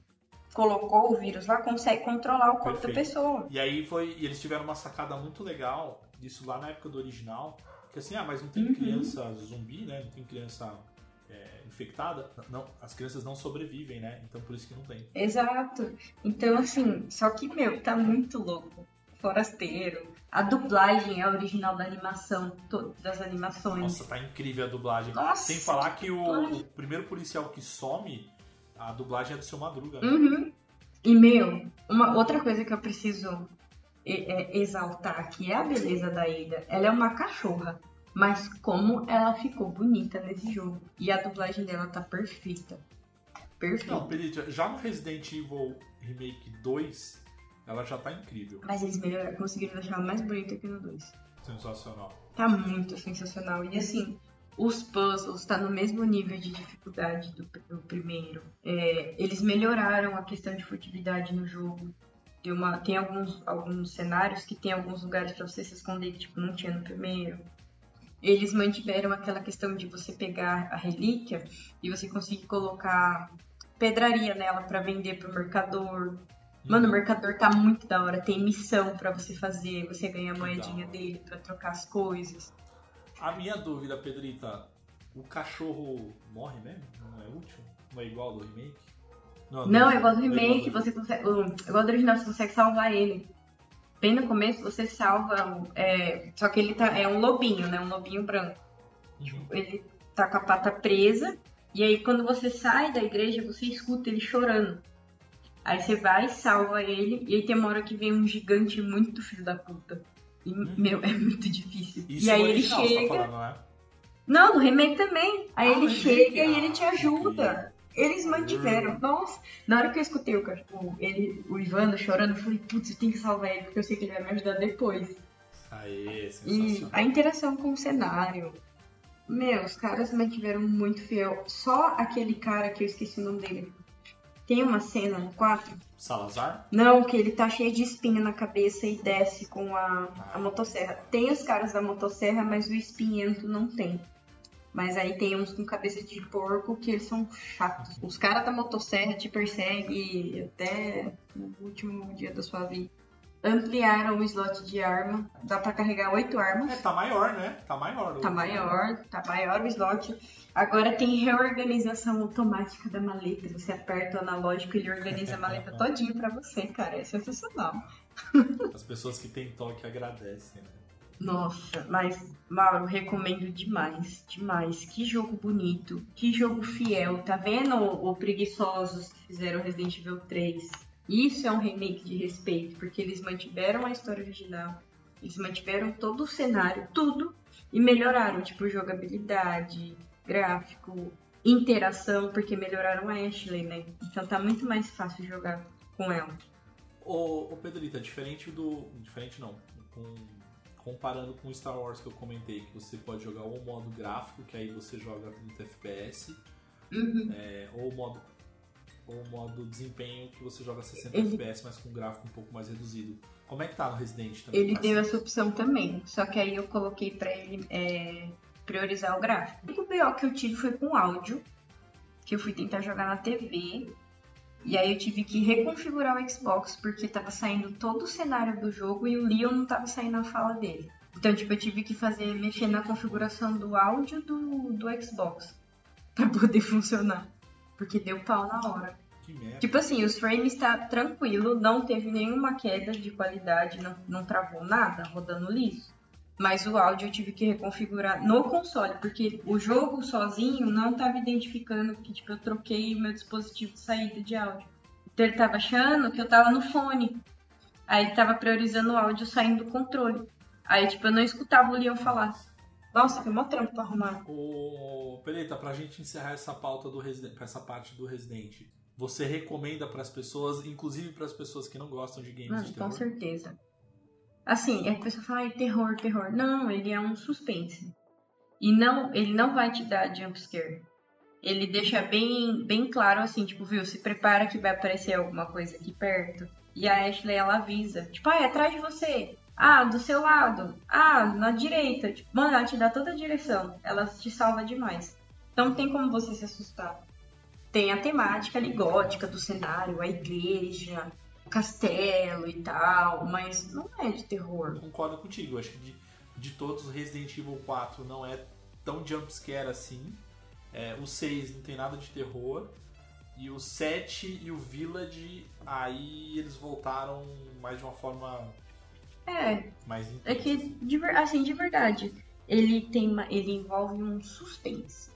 [0.54, 2.94] colocou o vírus lá consegue controlar o corpo Perfeito.
[2.94, 3.46] da pessoa.
[3.50, 4.16] E aí foi.
[4.18, 7.58] E eles tiveram uma sacada muito legal disso lá na época do original.
[7.92, 8.74] Que assim, ah, mas não tem Uhum.
[8.74, 10.02] criança zumbi, né?
[10.04, 10.74] Não tem criança
[11.30, 12.30] é, infectada.
[12.48, 14.20] Não, as crianças não sobrevivem, né?
[14.24, 15.06] Então por isso que não tem.
[15.14, 15.92] Exato.
[16.24, 18.86] Então, assim, só que, meu, tá muito louco.
[19.20, 20.06] Forasteiro.
[20.30, 23.80] A dublagem é a original da animação, to- das animações.
[23.80, 25.14] Nossa, tá incrível a dublagem.
[25.14, 26.60] Nossa, Sem falar que o, dublagem.
[26.60, 28.30] o primeiro policial que some,
[28.78, 30.00] a dublagem é do seu Madruga.
[30.00, 30.06] né?
[30.06, 30.52] Uhum.
[31.02, 33.48] E, meu, uma outra coisa que eu preciso
[34.04, 36.64] é, exaltar aqui é a beleza da Ada.
[36.68, 37.80] Ela é uma cachorra.
[38.14, 40.80] Mas como ela ficou bonita nesse jogo.
[40.98, 42.78] E a dublagem dela tá perfeita.
[43.58, 43.94] Perfeita.
[43.94, 47.24] Não, Pedrita, já no Resident Evil Remake 2,
[47.66, 48.60] ela já tá incrível.
[48.64, 51.12] Mas eles melhoraram, conseguiram deixar ela mais bonita que no 2.
[51.42, 52.12] Sensacional.
[52.34, 53.64] Tá muito sensacional.
[53.64, 54.18] E assim,
[54.56, 58.42] os puzzles tá no mesmo nível de dificuldade do, do primeiro.
[58.64, 61.94] É, eles melhoraram a questão de furtividade no jogo.
[62.42, 66.18] Tem, uma, tem alguns, alguns cenários que tem alguns lugares pra você se esconder que
[66.18, 67.38] tipo, não tinha no primeiro.
[68.22, 71.44] Eles mantiveram aquela questão de você pegar a relíquia
[71.82, 73.30] e você conseguir colocar
[73.78, 76.18] pedraria nela pra vender pro mercador.
[76.64, 78.20] Mano, o mercador tá muito da hora.
[78.20, 79.86] Tem missão pra você fazer.
[79.86, 80.92] Você ganha a moedinha hora.
[80.92, 82.52] dele pra trocar as coisas.
[83.20, 84.66] A minha dúvida, Pedrita,
[85.14, 86.82] o cachorro morre mesmo?
[87.16, 87.58] Não é útil?
[87.94, 88.74] Não é igual ao do remake?
[89.50, 91.26] Não, é igual do não é remake, igual você consegue.
[91.26, 93.26] o- Igual do original, você consegue salvar ele.
[94.00, 95.66] Bem no começo você salva.
[95.74, 97.80] é, só que ele tá, é um lobinho, né?
[97.80, 98.58] Um lobinho branco.
[99.20, 99.46] Uhum.
[99.50, 99.82] Ele
[100.14, 101.36] tá com a pata presa.
[101.74, 104.80] E aí quando você sai da igreja, você escuta ele chorando.
[105.64, 109.20] Aí você vai, salva ele, e aí tem uma hora que vem um gigante muito
[109.22, 110.00] filho da puta.
[110.46, 112.06] E, meu, é muito difícil.
[112.08, 113.08] Isso e aí é ele original, você chega.
[113.08, 113.54] tá falando, né?
[114.26, 115.46] Não, no remake também.
[115.54, 117.72] Aí Ah, ele chega e ele te Ah, ajuda.
[117.98, 118.92] Eles mantiveram.
[118.92, 118.98] Hum.
[119.00, 122.90] Nossa, na hora que eu escutei o, cachorro, ele, o Ivano chorando, eu falei, putz,
[122.90, 125.16] eu tenho que salvar ele, porque eu sei que ele vai me ajudar depois.
[125.70, 128.52] Aê, E a interação com o cenário.
[129.28, 131.44] Meu, os caras mantiveram muito fiel.
[131.46, 133.72] Só aquele cara que eu esqueci o nome dele.
[134.46, 136.66] Tem uma cena no 4 Salazar?
[136.70, 140.94] Não, que ele tá cheio de espinha na cabeça e desce com a, a motosserra.
[141.10, 144.00] Tem os caras da motosserra, mas o espinhento não tem.
[144.72, 147.98] Mas aí tem uns com cabeça de porco que eles são chatos.
[148.02, 152.90] Os caras da motosserra te perseguem até o último dia da sua vida.
[153.42, 155.30] Ampliaram o slot de arma.
[155.44, 156.72] Dá pra carregar oito armas.
[156.72, 157.56] É, tá maior, né?
[157.66, 158.20] Tá maior.
[158.20, 160.16] Tá maior, tá maior o slot.
[160.54, 163.48] Agora tem reorganização automática da maleta.
[163.48, 166.96] Você aperta o analógico e ele organiza a maleta todinho pra você, cara.
[166.96, 167.74] É sensacional.
[168.74, 170.68] As pessoas que têm toque agradecem, né?
[171.20, 174.84] Nossa, mas Mauro, recomendo demais, demais.
[174.84, 177.22] Que jogo bonito, que jogo fiel.
[177.22, 180.70] Tá vendo o, Preguiçosos que fizeram Resident Evil 3?
[181.08, 184.80] Isso é um remake de respeito, porque eles mantiveram a história original,
[185.22, 187.34] eles mantiveram todo o cenário, tudo,
[187.72, 191.10] e melhoraram, tipo, jogabilidade, gráfico,
[191.44, 193.84] interação, porque melhoraram a Ashley, né?
[194.02, 195.64] Então tá muito mais fácil jogar
[195.96, 196.36] com ela.
[197.04, 198.86] Ô, ô Pedrita, diferente do.
[199.00, 199.54] Diferente não.
[199.94, 200.37] Com-
[200.92, 203.90] comparando com o Star Wars que eu comentei, que você pode jogar ou o modo
[203.90, 206.34] gráfico, que aí você joga 30 FPS,
[206.90, 207.30] Uhum.
[207.34, 208.20] é, ou o modo.
[209.06, 212.52] Ou o modo desempenho que você joga 60 Ele- FPS, mas com gráfico um pouco
[212.52, 213.18] mais reduzido.
[213.46, 214.60] Como é que tá no Resident também?
[214.60, 215.08] Ele deu assim?
[215.08, 218.28] essa opção também, só que aí eu coloquei pra ele é,
[218.66, 219.72] priorizar o gráfico.
[219.80, 221.42] O BO que eu tive foi com áudio,
[222.26, 223.90] que eu fui tentar jogar na TV,
[224.64, 228.70] e aí eu tive que reconfigurar o Xbox, porque tava saindo todo o cenário do
[228.70, 230.90] jogo e o Leon não tava saindo a fala dele.
[231.16, 235.58] Então, tipo, eu tive que fazer, mexer na configuração do áudio do, do Xbox,
[236.14, 237.26] pra poder funcionar.
[237.76, 238.98] Porque deu pau na hora.
[239.60, 244.64] Tipo assim, os frames tá tranquilo, não teve nenhuma queda de qualidade, não, não travou
[244.64, 245.92] nada, rodando liso.
[246.38, 251.18] Mas o áudio eu tive que reconfigurar no console, porque o jogo sozinho não tava
[251.18, 254.66] identificando que tipo, eu troquei o meu dispositivo de saída de áudio.
[255.12, 257.20] Então ele tava achando que eu tava no fone.
[257.88, 260.28] Aí ele tava priorizando o áudio saindo do controle.
[260.64, 262.38] Aí, tipo, eu não escutava o Leon falar.
[262.94, 264.22] Nossa, foi mó trampo pra arrumar.
[264.28, 268.62] Ô, Pedrita, pra gente encerrar essa pauta do Resident, essa parte do Resident,
[268.96, 272.76] você recomenda pras pessoas, inclusive pras pessoas que não gostam de games Mano, de com
[272.76, 272.92] terror?
[272.92, 273.58] certeza.
[274.48, 276.32] Assim, a pessoa fala, ai, terror, terror.
[276.32, 277.94] Não, ele é um suspense.
[278.58, 280.80] E não, ele não vai te dar jumpscare.
[281.42, 285.76] Ele deixa bem, bem claro assim, tipo, viu, se prepara que vai aparecer alguma coisa
[285.76, 286.48] aqui perto.
[286.74, 288.06] E a Ashley, ela avisa.
[288.06, 289.36] Tipo, é atrás de você.
[289.54, 290.74] Ah, do seu lado.
[290.88, 292.10] Ah, na direita.
[292.10, 293.78] Tipo, mano, ela te dá toda a direção.
[293.82, 295.14] Ela te salva demais.
[295.52, 296.98] Então não tem como você se assustar.
[297.70, 301.12] Tem a temática ali gótica do cenário, a igreja,
[301.48, 304.74] castelo e tal, mas não é de terror.
[304.74, 305.54] Eu concordo contigo.
[305.54, 305.96] Eu acho que de,
[306.36, 308.44] de todos, Resident Evil 4 não é
[308.84, 310.14] tão jumpscare assim.
[310.72, 312.68] É, o 6 não tem nada de terror.
[313.36, 317.24] E o 7 e o Village, aí eles voltaram
[317.60, 318.52] mais de uma forma
[319.26, 320.30] É, mais intensa.
[320.30, 320.78] é que,
[321.16, 322.12] assim, de verdade,
[322.48, 325.10] ele tem ele envolve um suspense.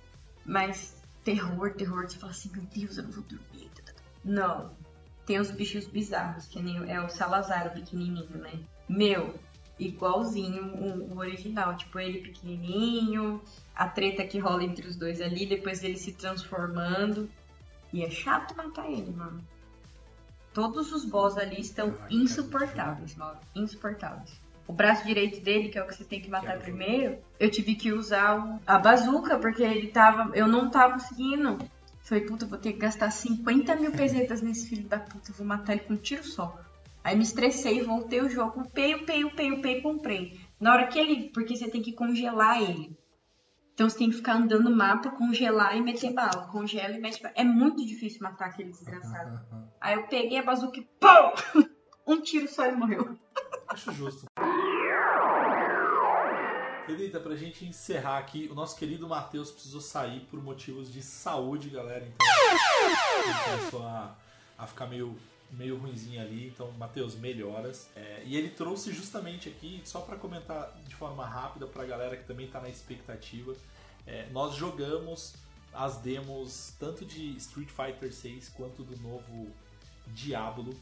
[0.45, 3.71] Mas terror, terror, você fala assim, meu Deus, eu não vou dormir.
[4.25, 4.71] Não.
[5.27, 8.53] Tem os bichos bizarros, que nem é o Salazar, o pequenininho, né?
[8.89, 9.35] Meu,
[9.79, 11.77] igualzinho o, original.
[11.77, 13.41] Tipo, ele pequenininho,
[13.75, 17.31] a treta que rola entre os dois ali, depois ele se transformando.
[17.93, 19.43] E é chato matar ele, mano.
[20.53, 23.39] Todos os boss ali estão Ai, insuportáveis, mano.
[23.55, 24.41] Insuportáveis.
[24.67, 27.75] O braço direito dele, que é o que você tem que matar primeiro, eu tive
[27.75, 30.31] que usar o- a bazuca, porque ele tava.
[30.35, 31.59] Eu não tava conseguindo.
[32.03, 35.47] Falei, puta, vou ter que gastar 50 mil pesetas nesse filho da puta, eu vou
[35.47, 36.59] matar ele com um tiro só.
[37.05, 40.41] Aí me estressei, voltei o jogo, upei, upei, upei, upei, comprei.
[40.61, 41.31] Na hora que ele.
[41.31, 42.97] Porque você tem que congelar ele.
[43.75, 46.47] Então você tem que ficar andando no mapa, congelar e meter bala.
[46.49, 47.35] Congela e mete bala.
[47.37, 49.41] É muito difícil matar aquele desgraçado.
[49.81, 51.35] Aí eu peguei a bazuca e pau!
[52.05, 53.17] Um tiro só e morreu.
[53.69, 54.27] Acho justo.
[56.93, 61.71] Pedrita, pra gente encerrar aqui, o nosso querido Matheus precisou sair por motivos de saúde,
[61.71, 62.07] galera.
[62.07, 62.27] Então
[63.25, 64.15] ele começou a,
[64.59, 65.17] a ficar meio,
[65.51, 66.49] meio ruimzinho ali.
[66.49, 67.89] Então, Matheus, melhoras.
[67.97, 72.25] É, e ele trouxe justamente aqui, só pra comentar de forma rápida pra galera que
[72.25, 73.55] também tá na expectativa.
[74.07, 75.33] é, nós jogamos
[75.73, 79.51] as demos tanto de Street Fighter 6 quanto do novo
[80.09, 80.75] Diablo.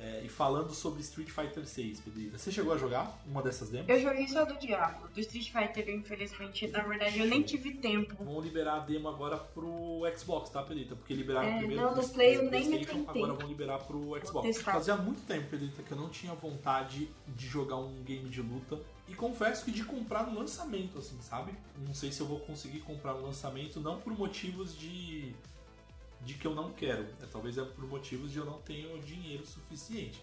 [0.00, 3.88] É, e falando sobre Street Fighter 6, Pedrita, você chegou a jogar uma dessas demos?
[3.88, 5.08] Eu joguei só do Diablo.
[5.08, 8.14] Do Street Fighter, infelizmente, na verdade, eu nem tive tempo.
[8.22, 10.94] Vão liberar a demo agora pro Xbox, tá, Pedrita?
[10.94, 13.22] Porque liberaram É, primeiro não, do Play eu nem me tentei.
[13.22, 14.62] agora vão liberar pro Xbox.
[14.62, 18.78] Fazia muito tempo, Pedrita, que eu não tinha vontade de jogar um game de luta.
[19.08, 21.52] E confesso que de comprar no lançamento, assim, sabe?
[21.84, 25.34] Não sei se eu vou conseguir comprar no lançamento, não por motivos de
[26.28, 27.04] de que eu não quero.
[27.22, 30.22] É, talvez é por motivos de eu não tenho dinheiro suficiente.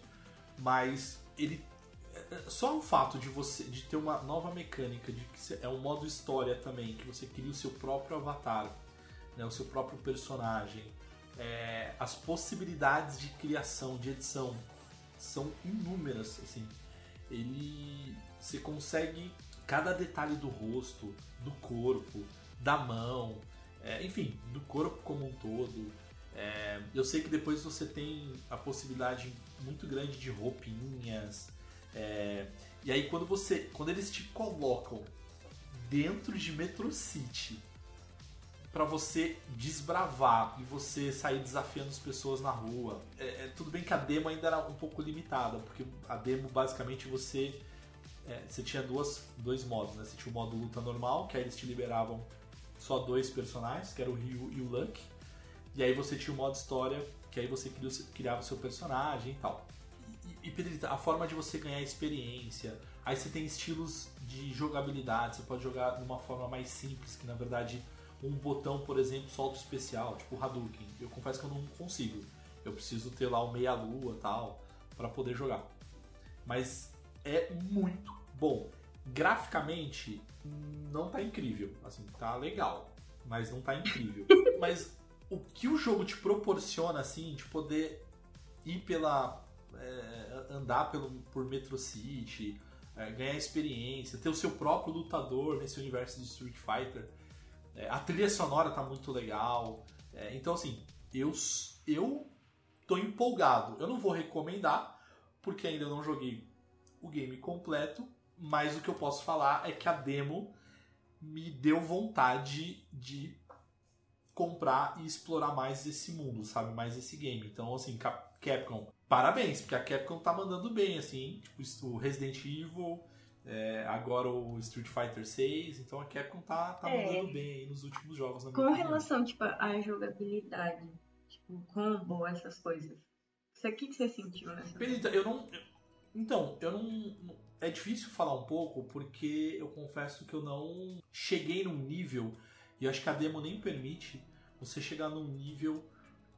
[0.60, 1.66] Mas ele
[2.14, 5.68] é, é, só o fato de você de ter uma nova mecânica de que é
[5.68, 8.72] um modo história também que você cria o seu próprio avatar,
[9.36, 10.84] né, o seu próprio personagem,
[11.40, 14.56] é, as possibilidades de criação, de edição
[15.18, 16.68] são inúmeras, assim.
[17.32, 19.32] Ele você consegue
[19.66, 22.24] cada detalhe do rosto, do corpo,
[22.60, 23.36] da mão,
[23.86, 25.92] é, enfim, do corpo como um todo.
[26.36, 29.32] É, eu sei que depois você tem a possibilidade
[29.62, 31.50] muito grande de roupinhas.
[31.94, 32.48] é,
[32.84, 33.70] e aí quando você.
[33.72, 35.02] Quando eles te colocam
[35.90, 37.60] dentro de Metro City
[38.74, 43.02] para você desbravar e você sair desafiando as pessoas na rua.
[43.18, 46.50] É, é, tudo bem que a demo ainda era um pouco limitada, porque a demo
[46.50, 47.58] basicamente você
[48.28, 50.04] é, você tinha duas, dois modos, né?
[50.04, 52.22] Você tinha o modo luta normal, que aí eles te liberavam
[52.86, 55.02] só dois personagens, que era o Ryu e o Luck.
[55.76, 57.72] E aí você tinha o modo história, que aí você
[58.14, 59.66] criava o seu personagem e tal.
[60.44, 62.78] E, e Pedrita, a forma de você ganhar experiência.
[63.04, 67.26] Aí você tem estilos de jogabilidade, você pode jogar de uma forma mais simples, que
[67.26, 67.84] na verdade
[68.24, 70.88] um botão, por exemplo, solta especial, tipo Hadouken.
[71.02, 72.24] Eu confesso que eu não consigo.
[72.64, 74.60] Eu preciso ter lá o meia-lua tal,
[74.96, 75.64] para poder jogar.
[76.46, 76.92] Mas
[77.24, 78.70] é muito bom.
[79.06, 80.22] Graficamente,
[80.92, 81.74] não tá incrível.
[81.84, 82.94] Assim, tá legal,
[83.26, 84.26] mas não tá incrível.
[84.60, 84.98] mas
[85.30, 88.04] o que o jogo te proporciona, assim, de poder
[88.66, 89.44] ir pela.
[89.76, 92.60] é, andar pelo, por Metro City,
[92.96, 97.10] é, ganhar experiência, ter o seu próprio lutador nesse universo de Street Fighter.
[97.76, 99.86] É, a trilha sonora tá muito legal.
[100.14, 100.82] É, então, assim,
[101.14, 101.34] eu,
[101.86, 102.28] eu
[102.88, 103.76] tô empolgado.
[103.80, 105.00] Eu não vou recomendar,
[105.42, 106.50] porque ainda não joguei
[107.02, 108.08] o game completo,
[108.38, 110.54] mas o que eu posso falar é que a demo
[111.22, 113.36] me deu vontade de
[114.34, 116.74] comprar e explorar mais esse mundo, sabe?
[116.74, 117.48] Mais esse game.
[117.48, 122.38] Então, assim, Cap- Capcom, parabéns, porque a Capcom tá mandando bem, assim, tipo, o Resident
[122.46, 123.02] Evil,
[123.46, 127.06] é, agora o Street Fighter 6, então a Capcom tá, tá É.
[127.14, 128.74] mandando bem aí nos últimos jogos, Com opinião.
[128.74, 130.86] relação, tipo, à jogabilidade,
[131.30, 132.98] tipo, combo, essas coisas.
[133.54, 135.48] Isso aqui que você sentiu nessa Benita, eu não.
[135.52, 135.62] eu-
[136.14, 141.02] Então, eu não, não- É difícil falar um pouco porque eu confesso que eu não
[141.12, 142.36] cheguei num nível,
[142.80, 144.22] e acho que a demo nem permite
[144.60, 145.84] você chegar num nível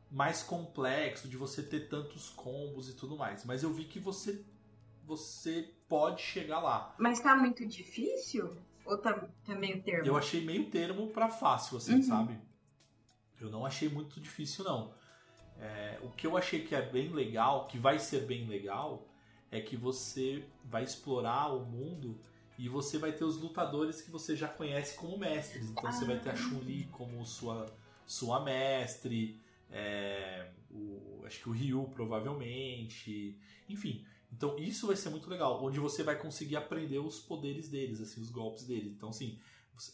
[0.09, 3.43] mais complexo, de você ter tantos combos e tudo mais.
[3.43, 4.45] Mas eu vi que você,
[5.03, 6.95] você pode chegar lá.
[6.97, 8.55] Mas tá muito difícil?
[8.85, 10.05] Ou tá, tá meio termo?
[10.05, 12.03] Eu achei meio termo pra fácil, assim, Uhum.
[12.03, 12.39] sabe?
[13.41, 14.93] Eu não achei muito difícil, não.
[15.59, 19.06] É, o que eu achei que é bem legal, que vai ser bem legal,
[19.51, 22.19] é que você vai explorar o mundo
[22.57, 25.69] e você vai ter os lutadores que você já conhece como mestres.
[25.69, 27.65] Então você vai ter a Chun-Li como sua,
[28.05, 29.39] sua mestre,
[29.69, 33.37] é, o, acho que o Ryu provavelmente,
[33.69, 34.05] enfim.
[34.31, 38.21] Então isso vai ser muito legal, onde você vai conseguir aprender os poderes deles, assim,
[38.21, 38.91] os golpes deles.
[38.91, 39.39] Então assim,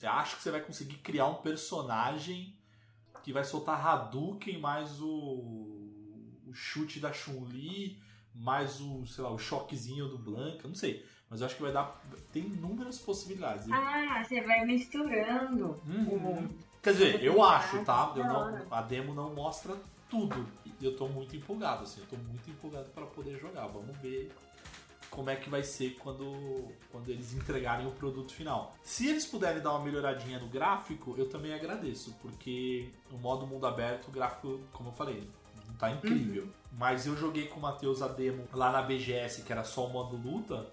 [0.03, 2.55] acho que você vai conseguir criar um personagem
[3.23, 5.89] que vai soltar Hadouken mais o,
[6.47, 8.01] o chute da Chun-Li,
[8.33, 11.05] mais o, sei lá, o choquezinho do Blanca, não sei.
[11.29, 12.01] Mas eu acho que vai dar.
[12.31, 13.67] Tem inúmeras possibilidades.
[13.71, 15.81] Ah, você vai misturando.
[15.87, 16.49] Uhum.
[16.81, 18.13] Quer dizer, eu acho, tá?
[18.15, 19.75] Eu não, a demo não mostra
[20.09, 20.45] tudo.
[20.79, 22.01] E eu tô muito empolgado, assim.
[22.01, 23.65] Eu tô muito empolgado para poder jogar.
[23.67, 24.31] Vamos ver
[25.09, 28.75] como é que vai ser quando, quando eles entregarem o produto final.
[28.83, 33.65] Se eles puderem dar uma melhoradinha no gráfico, eu também agradeço, porque o modo mundo
[33.67, 35.29] aberto, o gráfico, como eu falei,
[35.83, 36.47] tá incrível.
[36.71, 39.89] Mas eu joguei com o Matheus a demo lá na BGS, que era só o
[39.89, 40.67] modo luta,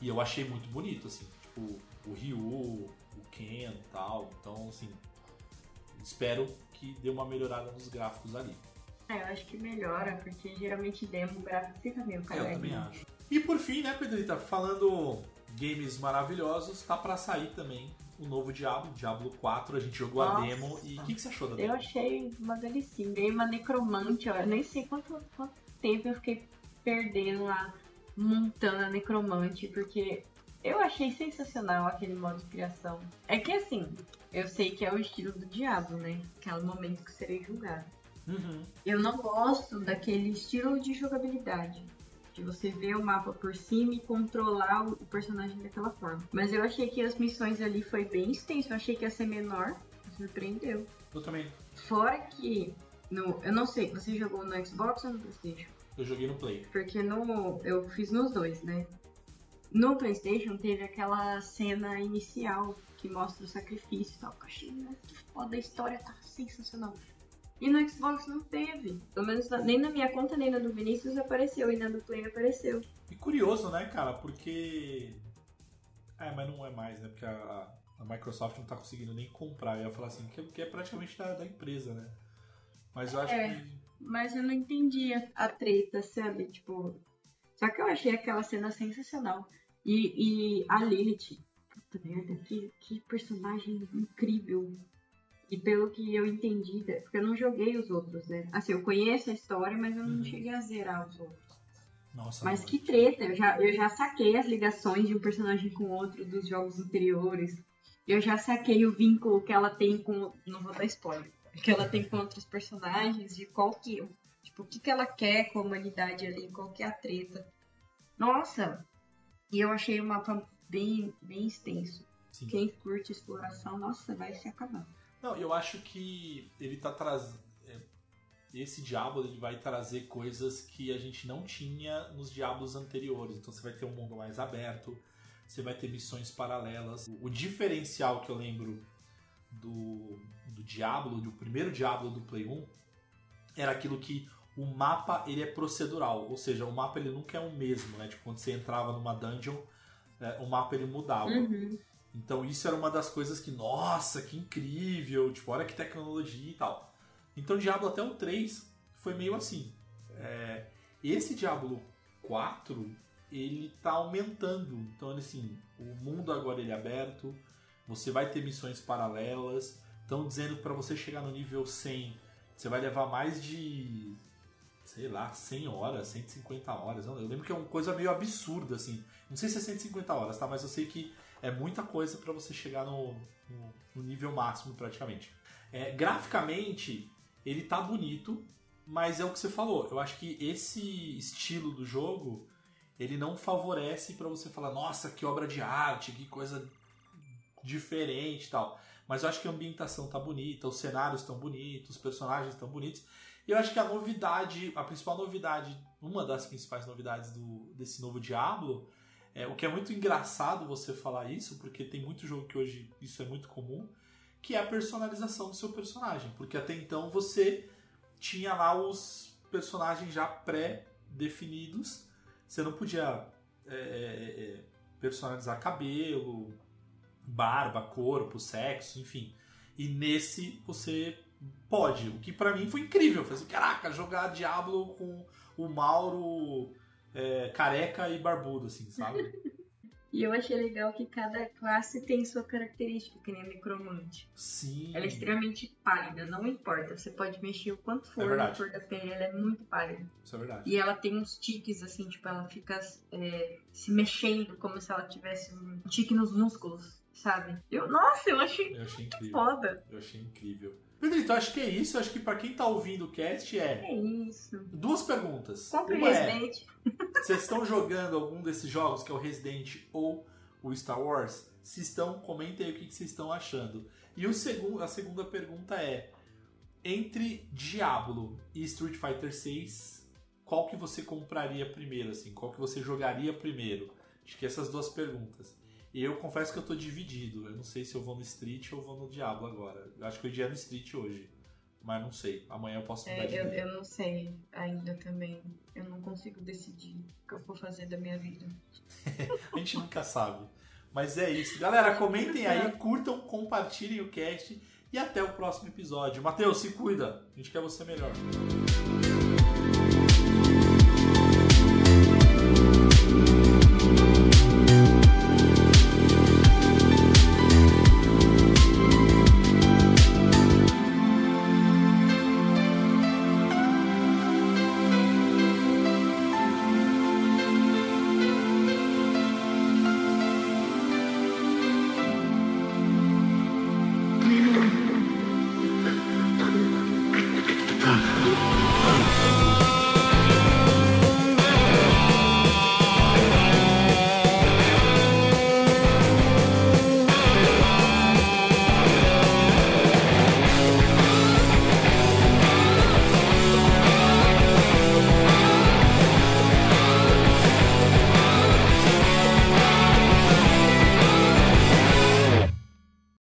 [0.00, 1.26] e eu achei muito bonito, assim.
[1.42, 2.90] Tipo, o Ryu, o
[3.30, 4.30] Ken e tal.
[4.40, 4.88] Então, assim,
[6.02, 8.56] espero que dê uma melhorada nos gráficos ali.
[9.08, 13.04] É, eu acho que melhora, porque geralmente demo gráfico fica meio É, eu também acho.
[13.30, 15.22] E por fim, né, Pedrita, falando
[15.58, 17.90] games maravilhosos, tá pra sair também
[18.22, 19.76] o novo Diablo, Diablo 4.
[19.76, 20.46] A gente jogou a Nossa.
[20.46, 21.74] demo e o que, que você achou da Eu demo?
[21.74, 23.10] achei uma delicinha.
[23.10, 24.36] Dei uma necromante, ó.
[24.36, 26.48] Eu nem sei quanto, quanto tempo eu fiquei
[26.84, 27.72] perdendo lá,
[28.16, 30.24] montando a necromante, porque
[30.62, 33.00] eu achei sensacional aquele modo de criação.
[33.26, 33.88] É que assim,
[34.32, 36.20] eu sei que é o estilo do diabo, né?
[36.40, 37.84] Que é momento que serei julgado.
[38.26, 38.62] Uhum.
[38.86, 41.82] Eu não gosto daquele estilo de jogabilidade.
[42.32, 46.22] De você ver o mapa por cima e controlar o, personagem daquela forma.
[46.32, 48.70] Mas eu achei que as missões ali foi bem extenso.
[48.70, 49.76] Eu achei que ia ser menor.
[50.06, 50.86] Me surpreendeu.
[51.14, 51.50] Eu também.
[51.74, 52.74] Fora que.
[53.10, 55.68] No, eu não sei, você jogou no Xbox ou no Playstation?
[55.98, 56.66] Eu joguei no Play.
[56.72, 58.86] Porque no, eu fiz nos dois, né?
[59.70, 64.32] No PlayStation teve aquela cena inicial que mostra o sacrifício e tal.
[64.32, 66.94] Que eu achei muito foda, a história tá sensacional.
[67.62, 69.00] E no Xbox não teve.
[69.14, 72.24] Pelo menos nem na minha conta, nem na do Vinícius apareceu, e na do Play
[72.26, 72.82] apareceu.
[73.08, 74.14] E curioso, né, cara?
[74.14, 75.14] Porque.
[76.18, 77.06] É, mas não é mais, né?
[77.08, 79.78] Porque a, a Microsoft não tá conseguindo nem comprar.
[79.78, 82.10] Eu ia falar assim, que, que é praticamente da, da empresa, né?
[82.92, 83.54] Mas eu acho É.
[83.54, 83.82] que.
[84.00, 86.46] Mas eu não entendia a treta, sabe?
[86.46, 87.00] Tipo.
[87.54, 89.48] Só que eu achei aquela cena sensacional.
[89.86, 91.38] E, e a Lilith.
[91.70, 94.76] Puta merda, que, que personagem incrível.
[95.52, 98.48] E pelo que eu entendi, né, porque eu não joguei os outros, né?
[98.50, 100.24] Assim, eu conheço a história, mas eu não Uhum.
[100.24, 101.38] cheguei a zerar os outros.
[102.14, 102.70] Nossa, Mas mano.
[102.70, 106.48] que treta, eu já, eu já saquei as ligações de um personagem com outro dos
[106.48, 107.54] jogos anteriores.
[108.08, 110.32] Eu já saquei o vínculo que ela tem com.
[110.46, 111.30] Não vou dar spoiler.
[111.62, 114.02] Que ela tem com outros personagens, de qual que.
[114.42, 117.46] Tipo, o que, que ela quer com a humanidade ali, qual que é a treta.
[118.18, 118.84] Nossa!
[119.52, 122.04] E eu achei o mapa bem, bem extenso.
[122.30, 122.46] Sim.
[122.46, 124.86] Quem curte exploração, nossa, vai se acabar.
[125.22, 127.40] Não, eu acho que ele tá trazendo.
[128.52, 133.38] Esse Diablo ele vai trazer coisas que a gente não tinha nos Diablos anteriores.
[133.38, 134.98] Então você vai ter um mundo mais aberto,
[135.46, 137.08] você vai ter missões paralelas.
[137.20, 138.84] O diferencial que eu lembro
[139.50, 140.18] do,
[140.48, 142.66] do Diablo, do primeiro Diablo do Play 1,
[143.56, 147.40] era aquilo que o mapa ele é procedural, ou seja, o mapa ele nunca é
[147.40, 148.08] o mesmo, né?
[148.08, 149.56] Tipo, quando você entrava numa dungeon,
[150.20, 151.30] é, o mapa ele mudava.
[151.30, 151.78] Uhum.
[152.14, 156.54] Então isso era uma das coisas que, nossa, que incrível, tipo, olha que tecnologia e
[156.54, 156.92] tal.
[157.36, 159.72] Então Diablo até o 3 foi meio assim.
[160.16, 160.66] É,
[161.02, 161.82] esse Diablo
[162.22, 162.94] 4,
[163.30, 164.76] ele tá aumentando.
[164.96, 167.34] Então, assim, o mundo agora ele é aberto,
[167.88, 169.80] você vai ter missões paralelas.
[170.02, 172.16] Estão dizendo para você chegar no nível 100,
[172.54, 174.14] você vai levar mais de,
[174.84, 177.06] sei lá, 100 horas, 150 horas.
[177.06, 179.02] Eu lembro que é uma coisa meio absurda, assim.
[179.30, 180.46] Não sei se é 150 horas, tá?
[180.46, 183.12] Mas eu sei que é muita coisa para você chegar no,
[183.50, 185.34] no, no nível máximo praticamente.
[185.72, 187.10] É, graficamente,
[187.44, 188.42] ele tá bonito,
[188.86, 189.88] mas é o que você falou.
[189.90, 192.46] Eu acho que esse estilo do jogo
[192.98, 196.70] ele não favorece para você falar, nossa, que obra de arte, que coisa
[197.64, 198.78] diferente tal.
[199.08, 202.68] Mas eu acho que a ambientação tá bonita, os cenários estão bonitos, os personagens estão
[202.68, 203.02] bonitos.
[203.46, 208.00] E eu acho que a novidade, a principal novidade, uma das principais novidades do, desse
[208.00, 208.88] novo Diablo,
[209.34, 212.90] é, o que é muito engraçado você falar isso, porque tem muito jogo que hoje
[213.00, 213.88] isso é muito comum,
[214.42, 216.30] que é a personalização do seu personagem.
[216.36, 217.68] Porque até então você
[218.20, 222.06] tinha lá os personagens já pré-definidos,
[222.46, 223.26] você não podia
[223.66, 224.64] é, é, é,
[225.00, 226.52] personalizar cabelo,
[227.22, 229.34] barba, corpo, sexo, enfim.
[229.78, 231.18] E nesse você
[231.68, 233.22] pode, o que pra mim foi incrível.
[233.22, 235.24] Eu falei assim, caraca, jogar Diablo com
[235.56, 236.74] o Mauro
[237.14, 239.22] é, careca e barbudo, assim, sabe?
[240.12, 244.30] E eu achei legal que cada classe tem sua característica, que nem a necromante.
[244.34, 244.94] Sim.
[244.94, 246.94] Ela é extremamente pálida, não importa.
[246.98, 250.04] Você pode mexer o quanto for É na cor da pele, ela é muito pálida.
[250.22, 250.70] Isso é verdade.
[250.70, 252.78] E ela tem uns tiques, assim, tipo, ela fica
[253.10, 257.58] é, se mexendo como se ela tivesse um tique nos músculos, sabe?
[257.70, 259.32] Eu, nossa, eu achei Eu achei incrível.
[259.32, 259.82] foda.
[259.90, 260.76] Eu achei incrível.
[261.02, 261.98] Pedrito, acho que é isso.
[261.98, 264.56] Acho que pra quem tá ouvindo o cast é É isso.
[264.72, 265.68] duas perguntas.
[265.68, 266.62] Compre Uma é, Resident.
[267.20, 270.24] Vocês estão jogando algum desses jogos, que é o Resident ou
[270.62, 271.50] o Star Wars?
[271.60, 273.84] Se estão, comentem aí o que que vocês estão achando.
[274.16, 276.12] E o segundo, a segunda pergunta é:
[276.84, 280.08] entre Diablo e Street Fighter 6,
[280.44, 282.32] qual que você compraria primeiro, assim?
[282.32, 283.90] Qual que você jogaria primeiro?
[284.24, 285.52] Acho que essas duas perguntas.
[285.94, 287.46] E eu confesso que eu tô dividido.
[287.46, 289.92] Eu não sei se eu vou no Street ou vou no Diablo agora.
[289.98, 291.28] Eu acho que eu iria no Street hoje.
[291.82, 292.46] Mas não sei.
[292.48, 293.60] Amanhã eu posso mudar É, de eu, ideia.
[293.62, 295.42] eu não sei ainda também.
[295.74, 298.46] Eu não consigo decidir o que eu vou fazer da minha vida.
[299.52, 300.46] A gente nunca sabe.
[300.94, 301.58] Mas é isso.
[301.58, 304.62] Galera, comentem aí, curtam, compartilhem o cast
[304.92, 306.22] e até o próximo episódio.
[306.22, 307.26] Matheus, se cuida.
[307.34, 308.12] A gente quer você melhor.